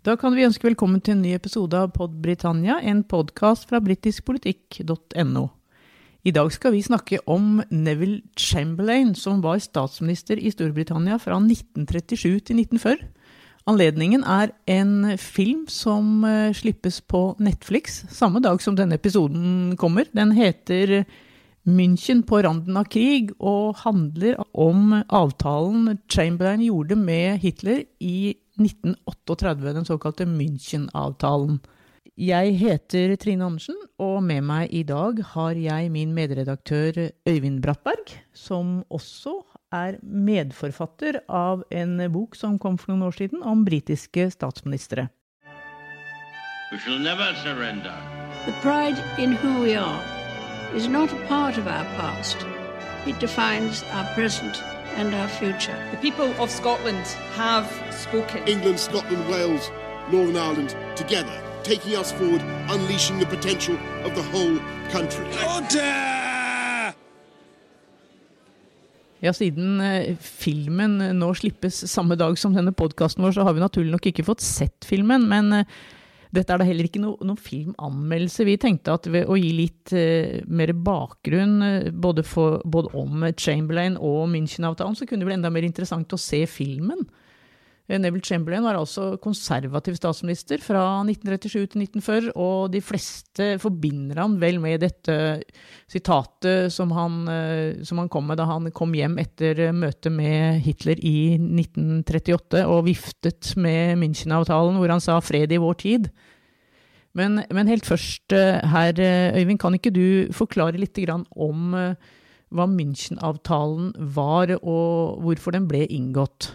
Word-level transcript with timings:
Da 0.00 0.14
kan 0.16 0.32
vi 0.32 0.46
ønske 0.46 0.64
velkommen 0.64 1.02
til 1.04 1.12
en 1.12 1.18
ny 1.20 1.34
episode 1.36 1.76
av 1.76 1.90
Pod 1.92 2.14
Britannia, 2.24 2.78
en 2.80 3.02
podkast 3.04 3.66
fra 3.68 3.82
britiskpolitikk.no. 3.84 5.42
I 6.24 6.32
dag 6.32 6.48
skal 6.56 6.72
vi 6.72 6.80
snakke 6.86 7.18
om 7.28 7.60
Neville 7.68 8.22
Chamberlain, 8.32 9.12
som 9.12 9.42
var 9.44 9.60
statsminister 9.60 10.40
i 10.40 10.54
Storbritannia 10.54 11.20
fra 11.20 11.36
1937 11.36 12.16
til 12.48 12.62
1940. 12.64 13.04
Anledningen 13.68 14.24
er 14.24 14.54
en 14.72 15.18
film 15.20 15.66
som 15.68 16.24
eh, 16.24 16.56
slippes 16.56 17.02
på 17.04 17.34
Netflix 17.36 18.00
samme 18.08 18.40
dag 18.40 18.64
som 18.64 18.80
denne 18.80 18.96
episoden 18.96 19.76
kommer. 19.76 20.08
Den 20.16 20.32
heter 20.32 21.02
München 21.68 22.24
på 22.24 22.40
randen 22.40 22.80
av 22.80 22.88
krig 22.88 23.34
og 23.36 23.82
handler 23.84 24.40
om 24.56 25.02
avtalen 25.04 25.98
Chamberlain 26.08 26.64
gjorde 26.64 26.96
med 26.96 27.44
Hitler 27.44 27.84
i 28.00 28.38
1938, 28.60 29.72
den 29.74 29.84
såkalte 29.88 30.26
München-avtalen. 30.28 31.60
Jeg 32.20 32.56
heter 32.60 33.14
Trine 33.16 33.46
Andersen, 33.46 33.76
og 33.98 34.22
med 34.24 34.44
meg 34.44 34.72
i 34.76 34.82
dag 34.84 35.20
har 35.32 35.56
jeg 35.56 35.90
min 35.92 36.12
medredaktør 36.16 37.08
Øyvind 37.28 37.62
Brattberg, 37.64 38.12
som 38.36 38.82
også 38.90 39.38
er 39.72 39.96
medforfatter 40.02 41.20
av 41.28 41.62
en 41.70 41.96
bok 42.12 42.36
som 42.36 42.58
kom 42.58 42.76
for 42.80 42.92
noen 42.92 43.08
år 43.08 43.16
siden 43.16 43.44
om 43.46 43.64
britiske 43.64 44.30
statsministre. 44.34 45.08
We 46.72 46.78
shall 46.78 46.98
never 46.98 47.32
surrender. 47.42 47.96
The 48.46 48.52
pride 48.62 49.00
in 49.18 49.32
who 49.32 49.62
we 49.62 49.74
are 49.76 50.02
is 50.76 50.88
not 50.88 51.12
a 51.12 51.26
part 51.28 51.58
of 51.58 51.66
our 51.66 51.84
past. 51.96 52.36
It 53.06 53.18
defines 53.20 53.82
our 53.94 54.06
present 54.14 54.62
and 54.96 55.14
our 55.14 55.28
future. 55.28 55.76
The 55.90 55.96
people 55.98 56.32
of 56.42 56.50
Scotland 56.50 57.06
have 57.36 57.66
spoken. 57.92 58.46
England, 58.46 58.78
Scotland, 58.78 59.28
Wales, 59.28 59.70
Northern 60.10 60.36
Ireland 60.36 60.76
together, 60.96 61.42
taking 61.62 61.96
us 61.96 62.12
forward, 62.12 62.42
unleashing 62.70 63.18
the 63.18 63.26
potential 63.26 63.76
of 64.04 64.14
the 64.14 64.22
whole 64.32 64.58
country. 64.90 65.26
Ja, 69.20 69.32
siden 69.36 69.80
eh, 69.84 70.16
filmen 70.16 70.96
nå 71.18 71.34
slippes 71.36 71.82
samme 71.92 72.16
dag 72.16 72.38
som 72.40 72.54
denne 72.56 72.72
podkasten 72.72 73.24
vår, 73.24 73.34
så 73.36 73.44
har 73.44 73.52
vi 73.52 73.60
naturlig 73.60 73.92
nok 73.92 74.06
ikke 74.08 74.24
fått 74.24 74.40
sett 74.40 74.86
filmen. 74.88 75.26
Men 75.28 75.52
eh, 75.52 75.66
dette 76.34 76.54
er 76.54 76.60
da 76.62 76.66
heller 76.66 76.86
ikke 76.86 77.02
noen 77.02 77.38
filmanmeldelse. 77.38 78.46
Vi 78.46 78.58
tenkte 78.62 78.94
at 78.94 79.08
ved 79.10 79.30
å 79.30 79.38
gi 79.38 79.50
litt 79.56 79.94
uh, 79.96 80.38
mer 80.46 80.72
bakgrunn 80.78 81.56
uh, 81.64 81.88
både, 81.90 82.24
for, 82.26 82.60
både, 82.64 82.92
om 82.98 83.26
Chamberlain 83.34 83.98
og 83.98 84.28
München-avtalen, 84.34 84.98
så 84.98 85.08
kunne 85.08 85.24
det 85.24 85.30
bli 85.30 85.38
enda 85.40 85.52
mer 85.52 85.66
interessant 85.66 86.14
å 86.14 86.20
se 86.20 86.44
filmen. 86.50 87.02
Neville 87.98 88.22
Chamberlain 88.22 88.62
var 88.62 88.76
altså 88.78 89.16
konservativ 89.22 89.96
statsminister 89.98 90.60
fra 90.62 91.00
1937 91.02 91.66
til 91.72 91.82
1940, 91.82 92.28
og 92.38 92.70
de 92.70 92.82
fleste 92.84 93.48
forbinder 93.58 94.20
han 94.22 94.36
vel 94.38 94.60
med 94.62 94.84
dette 94.84 95.16
sitatet 95.90 96.70
som 96.70 96.94
han, 96.94 97.18
som 97.82 97.98
han 97.98 98.10
kom 98.12 98.28
med 98.30 98.38
da 98.38 98.46
han 98.46 98.70
kom 98.76 98.94
hjem 98.94 99.18
etter 99.18 99.72
møtet 99.74 100.14
med 100.14 100.62
Hitler 100.62 101.02
i 101.02 101.34
1938 101.34 102.62
og 102.70 102.86
viftet 102.86 103.54
med 103.58 103.98
München-avtalen, 103.98 104.78
hvor 104.78 104.94
han 104.94 105.02
sa 105.02 105.18
'fred 105.18 105.50
i 105.50 105.58
vår 105.58 105.74
tid'. 105.82 106.10
Men, 107.12 107.42
men, 107.50 107.66
helt 107.66 107.86
først 107.86 108.30
her, 108.30 108.94
Øyvind, 109.34 109.58
kan 109.58 109.74
ikke 109.74 109.90
du 109.90 110.32
forklare 110.32 110.78
litt 110.78 110.98
om 111.10 111.74
hva 111.74 112.66
München-avtalen 112.66 113.94
var, 114.14 114.54
og 114.62 115.22
hvorfor 115.22 115.54
den 115.54 115.66
ble 115.70 115.86
inngått? 115.86 116.52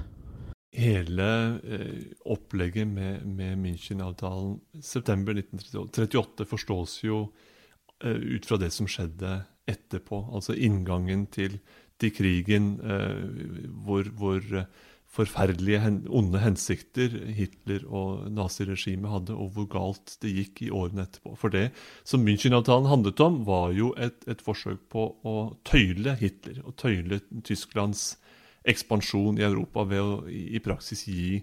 Hele 0.75 1.27
eh, 1.63 2.05
opplegget 2.27 2.87
med, 2.87 3.25
med 3.25 3.57
München-avtalen 3.61 4.57
september 4.83 5.37
1938 5.39 6.47
forstås 6.49 6.97
jo 7.05 7.21
eh, 8.03 8.11
ut 8.11 8.45
fra 8.45 8.59
det 8.59 8.73
som 8.75 8.89
skjedde 8.89 9.37
etterpå. 9.71 10.19
Altså 10.35 10.57
inngangen 10.57 11.25
til, 11.31 11.61
til 12.01 12.11
krigen, 12.15 12.75
eh, 12.83 13.71
hvor, 13.85 14.11
hvor 14.19 14.43
forferdelige, 15.15 15.79
onde 16.09 16.41
hensikter 16.43 17.13
Hitler 17.37 17.85
og 17.87 18.27
naziregimet 18.35 19.11
hadde, 19.11 19.35
og 19.35 19.53
hvor 19.55 19.69
galt 19.71 20.17
det 20.23 20.33
gikk 20.33 20.65
i 20.65 20.71
årene 20.73 21.05
etterpå. 21.05 21.35
For 21.39 21.53
det 21.53 21.69
som 22.03 22.25
München-avtalen 22.25 22.89
handlet 22.91 23.23
om, 23.23 23.39
var 23.47 23.71
jo 23.77 23.93
et, 23.95 24.25
et, 24.27 24.43
forsøk 24.43 24.83
på 24.91 25.07
å 25.23 25.35
tøyle 25.67 26.17
Hitler, 26.19 26.59
og 26.65 26.75
tøyle 26.81 27.21
Tysklands 27.47 28.15
ekspansjon 28.65 29.39
i 29.39 29.45
Europa 29.45 29.85
ved 29.89 30.01
å 30.01 30.15
i 30.29 30.61
praksis 30.63 31.05
gi, 31.07 31.41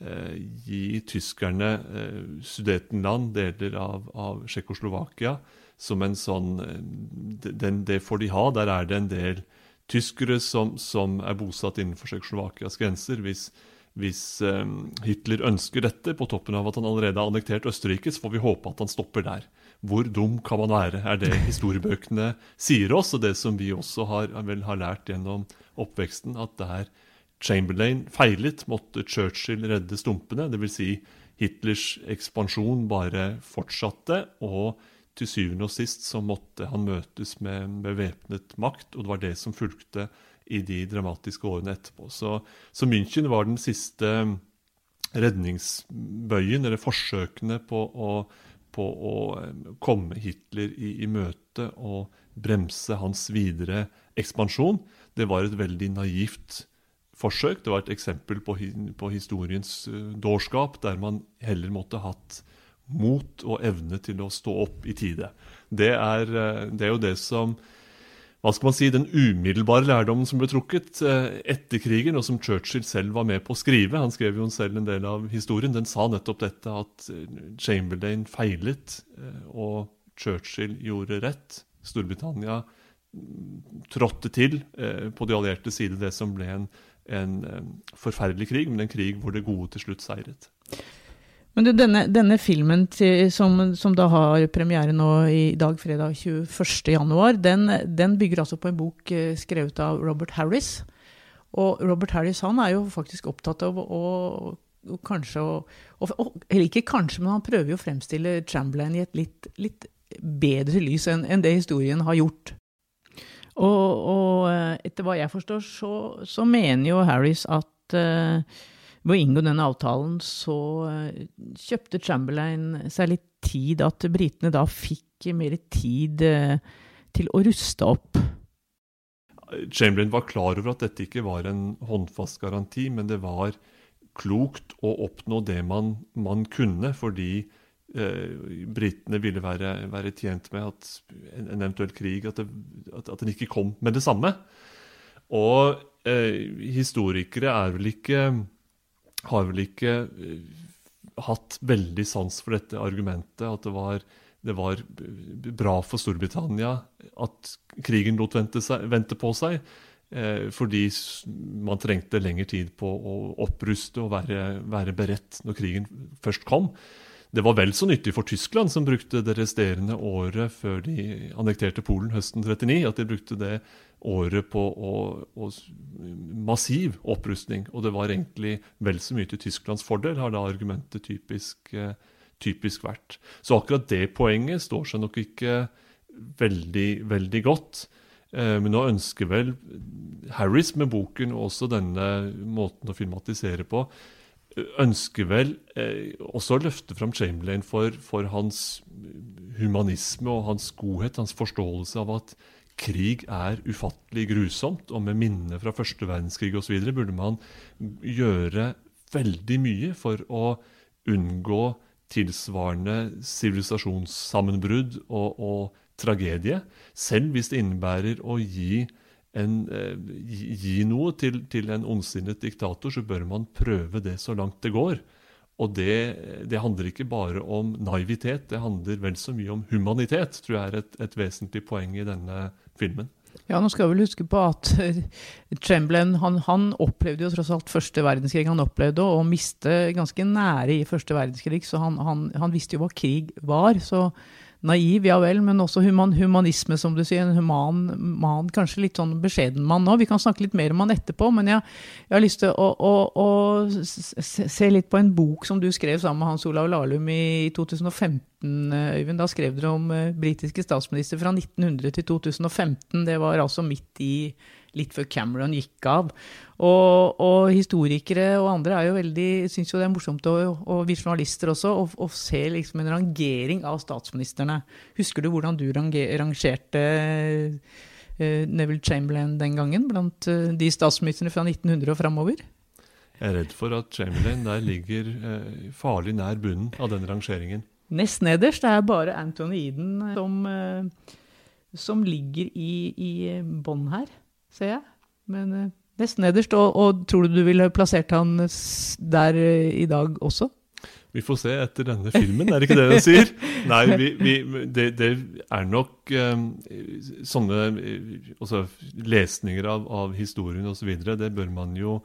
eh, 0.00 0.34
gi 0.66 1.00
tyskerne 1.08 1.70
eh, 1.78 2.18
Sudetenland, 2.44 3.32
deler 3.36 3.78
av, 3.80 4.10
av 4.14 4.44
Tsjekkoslovakia, 4.46 5.38
som 5.78 6.02
en 6.02 6.18
sånn 6.18 6.52
eh, 6.64 6.76
den, 7.48 7.84
Det 7.88 8.02
får 8.04 8.24
de 8.24 8.32
ha. 8.34 8.50
Der 8.54 8.72
er 8.74 8.88
det 8.88 8.98
en 8.98 9.10
del 9.12 9.42
tyskere 9.88 10.38
som, 10.44 10.76
som 10.78 11.18
er 11.24 11.38
bosatt 11.38 11.80
innenfor 11.80 12.10
Tsjekkoslovakias 12.10 12.76
grenser. 12.80 13.22
Hvis, 13.24 13.48
hvis 13.98 14.22
um, 14.44 14.90
Hitler 15.06 15.44
ønsker 15.48 15.86
dette, 15.86 16.12
på 16.18 16.28
toppen 16.28 16.58
av 16.58 16.68
at 16.68 16.76
han 16.76 16.88
allerede 16.88 17.16
har 17.18 17.30
annektert 17.30 17.68
Østerrike, 17.68 18.12
så 18.12 18.26
får 18.26 18.34
vi 18.36 18.42
håpe 18.44 18.74
at 18.74 18.82
han 18.84 18.90
stopper 18.92 19.24
der. 19.24 19.46
Hvor 19.86 20.04
dum 20.04 20.40
kan 20.44 20.60
man 20.60 20.74
være, 20.74 21.00
er 21.06 21.20
det 21.22 21.32
historiebøkene 21.46 22.32
sier 22.58 22.92
oss, 22.98 23.14
og 23.14 23.22
det 23.24 23.36
som 23.38 23.56
vi 23.56 23.70
også 23.72 24.06
har, 24.10 24.32
vel 24.46 24.66
har 24.66 24.80
lært 24.80 25.08
gjennom 25.08 25.46
oppveksten, 25.78 26.36
at 26.40 26.56
der 26.60 26.90
Chamberlain 27.40 28.06
feilet, 28.10 28.66
måtte 28.70 29.04
Churchill 29.06 29.66
redde 29.70 29.98
stumpene. 30.00 30.48
Dvs. 30.50 30.78
Si 30.78 30.90
Hitlers 31.38 31.98
ekspansjon 32.10 32.88
bare 32.90 33.36
fortsatte. 33.46 34.24
og 34.42 34.80
til 35.18 35.26
syvende 35.26 35.66
og 35.66 35.72
sist 35.74 36.04
så 36.06 36.20
måtte 36.22 36.68
han 36.70 36.84
møtes 36.86 37.38
med 37.44 37.80
bevæpnet 37.82 38.54
makt, 38.60 38.94
og 38.94 39.04
det 39.04 39.10
var 39.10 39.22
det 39.22 39.34
som 39.40 39.54
fulgte 39.56 40.08
i 40.46 40.60
de 40.64 40.84
dramatiske 40.88 41.48
årene 41.48 41.74
etterpå. 41.74 42.08
Så, 42.12 42.38
så 42.72 42.88
München 42.88 43.28
var 43.30 43.48
den 43.48 43.58
siste 43.60 44.12
redningsbøyen, 45.18 46.64
eller 46.64 46.80
forsøkene 46.80 47.58
på 47.68 47.82
å, 47.88 48.12
på 48.74 48.86
å 49.10 49.16
eh, 49.40 49.74
komme 49.82 50.18
Hitler 50.20 50.72
i, 50.76 50.98
i 51.04 51.10
møte 51.10 51.70
og 51.76 52.14
bremse 52.38 52.96
hans 53.00 53.26
videre 53.34 53.88
ekspansjon. 54.18 54.78
Det 55.18 55.26
var 55.30 55.46
et 55.46 55.56
veldig 55.58 55.92
naivt 55.96 56.62
forsøk. 57.18 57.64
Det 57.64 57.72
var 57.72 57.84
et 57.84 57.94
eksempel 57.94 58.42
på, 58.44 58.56
på 58.98 59.10
historiens 59.14 59.72
eh, 59.90 60.12
dårskap, 60.22 60.80
der 60.84 61.00
man 61.00 61.22
heller 61.44 61.72
måtte 61.74 62.02
hatt 62.02 62.42
mot 62.88 63.44
og 63.44 63.64
evne 63.66 63.98
til 64.00 64.22
å 64.24 64.30
stå 64.32 64.54
opp 64.64 64.86
i 64.88 64.94
tide. 64.96 65.32
Det 65.68 65.92
er, 65.94 66.30
eh, 66.30 66.62
det 66.70 66.86
er, 66.86 66.94
jo 66.94 67.02
det 67.02 67.16
som 67.20 67.58
hva 68.38 68.52
skal 68.54 68.68
man 68.68 68.76
si, 68.76 68.86
Den 68.94 69.08
umiddelbare 69.10 69.88
lærdommen 69.88 70.28
som 70.28 70.38
ble 70.38 70.46
trukket 70.48 71.02
eh, 71.02 71.42
etter 71.42 71.82
krigen, 71.82 72.16
og 72.16 72.24
som 72.24 72.38
Churchill 72.38 72.86
selv 72.86 73.18
var 73.18 73.26
med 73.28 73.42
på 73.44 73.56
å 73.56 73.58
skrive, 73.58 73.98
han 73.98 74.14
skrev 74.14 74.38
jo 74.38 74.46
selv 74.54 74.78
en 74.78 74.86
del 74.86 75.06
av 75.10 75.26
historien, 75.32 75.74
den 75.74 75.88
sa 75.90 76.06
nettopp 76.08 76.44
dette 76.46 76.80
at 76.84 77.10
Chamberlain 77.58 78.28
feilet, 78.30 79.00
og 79.50 79.90
Churchill 80.18 80.78
gjorde 80.82 81.18
rett. 81.26 81.64
Storbritannia 81.86 82.62
trådte 83.88 84.28
til 84.28 84.58
på 85.16 85.26
de 85.26 85.34
allierte 85.36 85.72
side 85.72 85.96
det 86.00 86.10
som 86.12 86.34
ble 86.36 86.44
en, 86.52 86.66
en 87.08 87.38
forferdelig 87.96 88.50
krig, 88.50 88.68
men 88.68 88.84
en 88.84 88.90
krig 88.92 89.16
hvor 89.22 89.32
det 89.32 89.46
gode 89.46 89.70
til 89.72 89.86
slutt 89.86 90.04
seiret. 90.04 90.50
Men 91.58 91.66
du, 91.66 91.72
denne, 91.74 92.04
denne 92.06 92.36
filmen 92.38 92.84
til, 92.86 93.32
som, 93.34 93.56
som, 93.74 93.94
da 93.98 94.04
har 94.12 94.44
premiere 94.54 94.92
nå 94.94 95.08
i 95.26 95.42
dag, 95.58 95.74
fredag 95.80 96.14
21.1, 96.14 97.40
den, 97.42 97.64
den 97.98 98.14
bygger 98.20 98.44
altså 98.44 98.60
på 98.62 98.70
en 98.70 98.78
bok 98.78 99.10
eh, 99.10 99.32
skrevet 99.34 99.80
av 99.82 99.98
Robert 99.98 100.36
Harris. 100.36 100.84
Og 101.58 101.82
Robert 101.82 102.14
Harris 102.14 102.44
han 102.46 102.60
er 102.62 102.76
jo 102.76 102.84
faktisk 102.92 103.26
opptatt 103.32 103.64
av 103.66 103.80
å 103.82 104.54
kanskje 105.04 105.42
å 105.42 106.06
Eller 106.46 106.68
ikke 106.68 106.86
kanskje, 106.86 107.24
men 107.24 107.34
han 107.34 107.44
prøver 107.44 107.72
jo 107.72 107.80
å 107.80 107.82
fremstille 107.82 108.38
Chamberlain 108.46 108.94
i 108.94 109.02
et 109.02 109.18
litt, 109.18 109.50
litt 109.58 109.88
bedre 110.22 110.78
lys 110.78 111.08
enn, 111.10 111.26
enn 111.26 111.42
det 111.42 111.56
historien 111.58 112.06
har 112.06 112.20
gjort. 112.20 112.54
Og, 113.58 114.08
og, 114.14 114.48
eh, 114.52 114.74
etter 114.86 115.06
hva 115.06 115.16
jeg 115.18 115.32
forstår, 115.32 115.62
så, 115.64 115.92
så 116.26 116.46
mener 116.46 116.92
jo 116.92 117.04
Harris 117.06 117.42
at 117.50 117.96
uh, 117.98 118.38
ved 119.02 119.14
å 119.14 119.18
inngå 119.18 119.42
denne 119.42 119.66
avtalen 119.66 120.18
så 120.22 120.58
uh, 120.86 121.22
kjøpte 121.58 122.00
Chamberlain 122.02 122.90
seg 122.92 123.14
litt 123.14 123.26
tid, 123.42 123.82
at 123.82 124.06
britene 124.14 124.52
da 124.54 124.62
fikk 124.68 125.30
mer 125.34 125.56
tid 125.74 126.22
uh, 126.22 126.54
til 127.16 127.30
å 127.34 127.42
ruste 127.46 127.88
opp. 127.88 128.20
Chamberlain 129.72 130.12
var 130.12 130.28
klar 130.28 130.60
over 130.60 130.74
at 130.74 130.84
dette 130.84 131.06
ikke 131.08 131.24
var 131.26 131.48
en 131.48 131.72
håndfast 131.88 132.38
garanti, 132.42 132.86
men 132.92 133.08
det 133.10 133.22
var 133.24 133.56
klokt 134.18 134.74
å 134.84 134.92
oppnå 135.06 135.40
det 135.46 135.62
man, 135.66 135.96
man 136.18 136.44
kunne, 136.50 136.92
fordi 136.94 137.48
britene 137.88 139.16
ville 139.22 139.40
være, 139.40 139.70
være, 139.88 140.10
tjent 140.12 140.50
med 140.52 140.66
at 140.66 140.88
en, 141.32 141.46
en 141.54 141.62
eventuell 141.62 141.94
krig 141.96 142.26
at, 142.28 142.36
det, 142.36 142.44
at, 142.92 143.08
at, 143.08 143.22
den 143.22 143.32
ikke 143.32 143.48
kom 143.48 143.70
med 143.80 143.96
det 143.96 144.02
samme. 144.04 144.34
Og 145.32 145.80
eh, 146.08 146.52
historikere 146.76 147.54
er 147.54 147.72
vel 147.76 147.88
ikke 147.94 148.22
har 149.26 149.48
vel 149.48 149.64
ikke 149.64 149.94
eh, 150.06 150.62
hatt 151.26 151.58
veldig 151.66 152.06
sans 152.06 152.40
for 152.44 152.54
dette 152.54 152.78
argumentet. 152.80 153.46
At 153.48 153.66
det 153.66 153.74
var, 153.74 154.06
det 154.46 154.56
var 154.58 154.82
bra 155.58 155.78
for 155.86 156.00
Storbritannia 156.00 156.76
at 157.18 157.52
krigen 157.84 158.18
lot 158.20 158.36
vente, 158.38 158.62
seg, 158.64 158.86
vente 158.90 159.18
på 159.18 159.32
seg. 159.36 159.58
Eh, 160.08 160.48
fordi 160.54 160.86
man 161.66 161.80
trengte 161.82 162.22
lengre 162.22 162.48
tid 162.48 162.72
på 162.78 162.88
å 162.88 163.18
oppruste 163.44 164.04
og 164.04 164.14
være, 164.14 164.62
være 164.64 164.96
beredt 164.96 165.42
når 165.44 165.58
krigen 165.58 165.90
først 166.24 166.46
kom. 166.48 166.72
Det 167.30 167.44
var 167.44 167.58
vel 167.58 167.74
så 167.76 167.86
nyttig 167.86 168.14
for 168.16 168.24
Tyskland, 168.24 168.72
som 168.72 168.86
brukte 168.88 169.20
det 169.24 169.34
resterende 169.36 169.96
året 169.96 170.52
før 170.54 170.80
de 170.86 171.28
annekterte 171.36 171.84
Polen 171.84 172.14
høsten 172.14 172.40
39, 172.40 172.78
at 172.88 172.96
de 172.96 173.04
brukte 173.10 173.36
det 173.36 173.58
året 174.08 174.48
på 174.48 174.62
å, 174.62 174.94
å, 175.36 175.50
massiv 176.48 176.96
opprustning. 177.04 177.66
Og 177.74 177.84
det 177.84 177.92
var 177.92 178.14
egentlig 178.14 178.54
vel 178.84 179.02
så 179.04 179.18
mye 179.18 179.28
til 179.28 179.42
Tysklands 179.44 179.84
fordel, 179.84 180.16
har 180.16 180.32
da 180.32 180.46
argumentet 180.48 181.04
typisk, 181.04 181.74
eh, 181.76 181.92
typisk 182.40 182.86
vært. 182.88 183.18
Så 183.42 183.58
akkurat 183.58 183.88
det 183.92 184.14
poenget 184.16 184.64
står 184.64 184.88
seg 184.88 185.04
nok 185.04 185.20
ikke 185.20 185.60
veldig, 186.40 186.90
veldig 187.12 187.42
godt. 187.44 187.88
Eh, 188.32 188.56
men 188.56 188.72
nå 188.72 188.86
ønsker 188.88 189.28
vel 189.28 189.52
Harris 190.38 190.72
med 190.80 190.88
boken 190.96 191.36
og 191.36 191.50
også 191.50 191.68
denne 191.76 192.08
måten 192.40 192.88
å 192.88 192.96
filmatisere 192.96 193.68
på 193.68 193.84
ønsker 194.80 195.28
vel 195.30 195.54
eh, 195.78 196.14
også 196.20 196.56
å 196.56 196.62
løfte 196.66 196.96
fram 196.98 197.12
Chamberlain 197.16 197.64
for, 197.66 197.94
for, 198.02 198.28
hans 198.32 198.82
humanisme 199.58 200.30
og 200.30 200.46
hans 200.48 200.70
godhet, 200.78 201.18
hans 201.20 201.34
forståelse 201.36 201.98
av 202.02 202.12
at 202.18 202.34
krig 202.78 203.24
er 203.26 203.58
ufattelig 203.66 204.28
grusomt, 204.30 204.92
og 204.94 205.02
med 205.08 205.18
minne 205.18 205.58
fra 205.58 205.74
første 205.74 206.06
verdenskrig 206.06 206.54
osv. 206.58 206.78
burde 206.94 207.14
man 207.16 207.40
gjøre 207.78 208.72
veldig 209.14 209.58
mye 209.64 209.90
for 209.98 210.22
å 210.28 210.58
unngå 211.08 211.64
tilsvarende 212.12 213.24
sivilisasjonssammenbrudd 213.24 215.00
og, 215.08 215.40
og 215.40 215.62
tragedie, 215.98 216.62
selv 216.94 217.34
hvis 217.34 217.50
det 217.52 217.62
innebærer 217.62 218.22
å 218.22 218.38
gi 218.38 218.86
en, 219.36 219.60
eh, 219.68 219.94
gi 220.24 220.80
noe 220.88 221.12
til, 221.18 221.42
til 221.50 221.70
en 221.74 221.84
ondsinnet 221.84 222.40
diktator, 222.40 222.92
så 222.92 223.04
bør 223.06 223.26
man 223.28 223.46
prøve 223.52 224.02
det 224.04 224.18
så 224.22 224.36
langt 224.38 224.62
det 224.64 224.72
går. 224.74 224.98
Og 225.58 225.74
det, 225.74 226.46
det, 226.46 226.60
handler 226.62 226.88
ikke 226.92 227.08
bare 227.08 227.42
om 227.42 227.74
naivitet, 227.82 228.46
det 228.50 228.62
handler 228.62 229.00
vel 229.02 229.16
så 229.18 229.34
mye 229.34 229.56
om 229.56 229.64
humanitet, 229.72 230.38
tror 230.44 230.56
jeg 230.56 230.70
er 230.70 230.80
et, 230.84 230.98
et 231.02 231.16
vesentlig 231.18 231.64
poeng 231.66 231.96
i 231.98 232.06
denne 232.06 232.48
filmen. 232.78 233.10
Ja, 233.48 233.58
nå 233.60 233.68
skal 233.70 233.86
jeg 233.86 233.92
vel 233.92 234.04
huske 234.04 234.24
på 234.28 234.40
at 234.40 234.70
eh, 234.82 235.00
Chamberlain 235.60 236.14
han, 236.22 236.38
han, 236.46 236.70
opplevde 236.80 237.26
jo 237.26 237.32
tross 237.32 237.50
alt 237.54 237.72
første 237.72 238.04
verdenskrig. 238.04 238.46
Han 238.48 238.62
opplevde 238.64 239.04
å 239.04 239.22
miste 239.26 239.92
ganske 239.96 240.26
nære 240.26 240.78
i 240.78 240.88
første 240.88 241.16
verdenskrig, 241.16 241.62
så 241.66 241.80
han, 241.82 241.98
han, 242.06 242.28
han 242.38 242.54
visste 242.54 242.76
jo 242.76 242.84
hva 242.84 242.92
krig 242.94 243.32
var. 243.42 243.80
så 243.82 244.08
naiv, 244.66 245.06
ja 245.06 245.18
vel, 245.22 245.40
men 245.44 245.60
også 245.62 245.82
human, 245.84 246.12
humanisme, 246.18 246.78
som 246.80 246.96
du 246.96 247.04
sier. 247.06 247.22
En 247.22 247.36
human 247.36 247.84
mann, 248.18 248.48
kanskje 248.54 248.82
litt 248.84 248.98
sånn 248.98 249.16
beskjeden 249.22 249.66
mann 249.66 249.86
nå. 249.86 249.94
Vi 250.00 250.08
kan 250.10 250.20
snakke 250.22 250.44
litt 250.44 250.56
mer 250.58 250.74
om 250.74 250.82
han 250.82 250.94
etterpå, 250.94 251.30
men 251.34 251.50
jeg, 251.52 251.62
jeg 252.08 252.16
har 252.16 252.24
lyst 252.24 252.42
til 252.42 252.52
å, 252.52 252.68
å, 252.74 252.92
å, 253.14 253.28
se 253.84 254.70
litt 254.72 254.90
på 254.90 255.00
en 255.00 255.12
bok 255.14 255.46
som 255.48 255.62
du 255.62 255.68
skrev 255.74 256.02
sammen 256.02 256.24
med 256.24 256.32
Hans 256.32 256.46
Olav 256.50 256.70
Lahlum 256.72 257.06
i 257.12 257.50
2015, 257.56 258.18
Øyvind. 258.42 259.18
Da 259.18 259.28
skrev 259.30 259.58
dere 259.58 259.74
om 259.74 259.90
uh, 259.94 260.10
britiske 260.14 260.66
statsminister 260.66 261.20
fra 261.22 261.34
1900 261.34 261.94
til 261.94 262.08
2015. 262.10 263.06
Det 263.06 263.18
var 263.22 263.38
altså 263.42 263.66
midt 263.66 264.02
i 264.02 264.14
litt 264.76 264.94
før 264.96 265.08
Cameron 265.08 265.56
gikk 265.56 265.88
av. 265.88 266.12
Og, 266.58 267.20
og 267.22 267.52
historikere 267.54 268.32
og 268.40 268.48
andre 268.50 268.80
er 268.80 268.88
jo 268.88 268.96
veldig, 268.96 269.30
syns 269.52 269.70
jo 269.70 269.78
det 269.78 269.86
er 269.86 269.92
morsomt, 269.92 270.26
og, 270.26 270.64
og 270.66 270.82
vi 270.88 270.96
journalister 270.98 271.52
også, 271.52 271.70
å, 271.86 272.08
se 272.10 272.40
liksom 272.50 272.82
en 272.82 272.90
rangering 272.96 273.62
av 273.68 273.78
statsministrene. 273.82 274.58
Husker 274.98 275.22
du 275.22 275.30
hvordan 275.30 275.58
du 275.60 275.68
rangerte 275.70 276.82
uh, 277.54 277.78
Neville 278.18 278.82
Chamberlain 278.82 279.36
den 279.38 279.54
gangen 279.58 279.86
blant 279.90 280.26
uh, 280.26 280.50
de 280.58 280.72
statsministrene 280.74 281.30
fra 281.30 281.46
1900 281.46 281.94
og 281.94 282.00
framover? 282.02 282.42
Jeg 283.18 283.30
er 283.30 283.38
redd 283.38 283.54
for 283.54 283.78
at 283.78 283.94
Chamberlain 283.94 284.42
der 284.46 284.62
ligger 284.66 285.14
uh, 285.14 285.72
farlig 285.78 286.18
nær 286.18 286.42
bunnen 286.42 286.72
av 286.82 286.90
den 286.90 287.06
rangeringen. 287.06 287.62
Nest 287.94 288.20
nederst 288.26 288.66
er 288.66 288.82
bare 288.84 289.14
Anthony 289.16 289.68
Eden 289.70 290.02
som, 290.12 290.42
som 291.72 292.02
ligger 292.04 292.50
i, 292.52 292.72
i 292.92 293.12
bånn 293.64 293.86
her 293.94 294.10
ser 294.52 294.74
jeg. 294.74 294.84
Men 295.28 295.52
uh, 295.54 295.66
nesten 296.00 296.24
nederst. 296.26 296.54
Og, 296.56 296.76
og, 296.76 297.02
tror 297.10 297.26
du 297.26 297.38
du 297.38 297.42
ville 297.46 297.70
plassert 297.74 298.14
han 298.14 298.36
der 298.38 299.38
uh, 299.38 299.68
i 299.72 299.86
dag 299.90 300.16
også? 300.24 300.50
Vi 301.16 301.22
får 301.24 301.38
se 301.40 301.52
etter 301.56 301.86
denne 301.88 302.12
filmen, 302.12 302.50
er 302.52 302.60
det 302.60 302.68
ikke 302.68 302.76
det 302.78 302.88
du 302.92 303.00
sier? 303.02 303.30
Nei, 303.70 303.80
vi, 303.96 304.08
vi, 304.20 304.34
det, 304.68 304.90
det, 304.98 305.08
er 305.50 305.64
nok 305.66 306.12
um, 306.12 306.50
sånne 307.26 307.62
altså, 308.36 308.66
lesninger 309.08 309.66
av, 309.72 309.88
av 309.88 310.12
historien 310.18 310.68
osv. 310.68 310.92
Det 311.08 311.32
bør 311.34 311.50
man 311.54 311.72
jo 311.80 311.98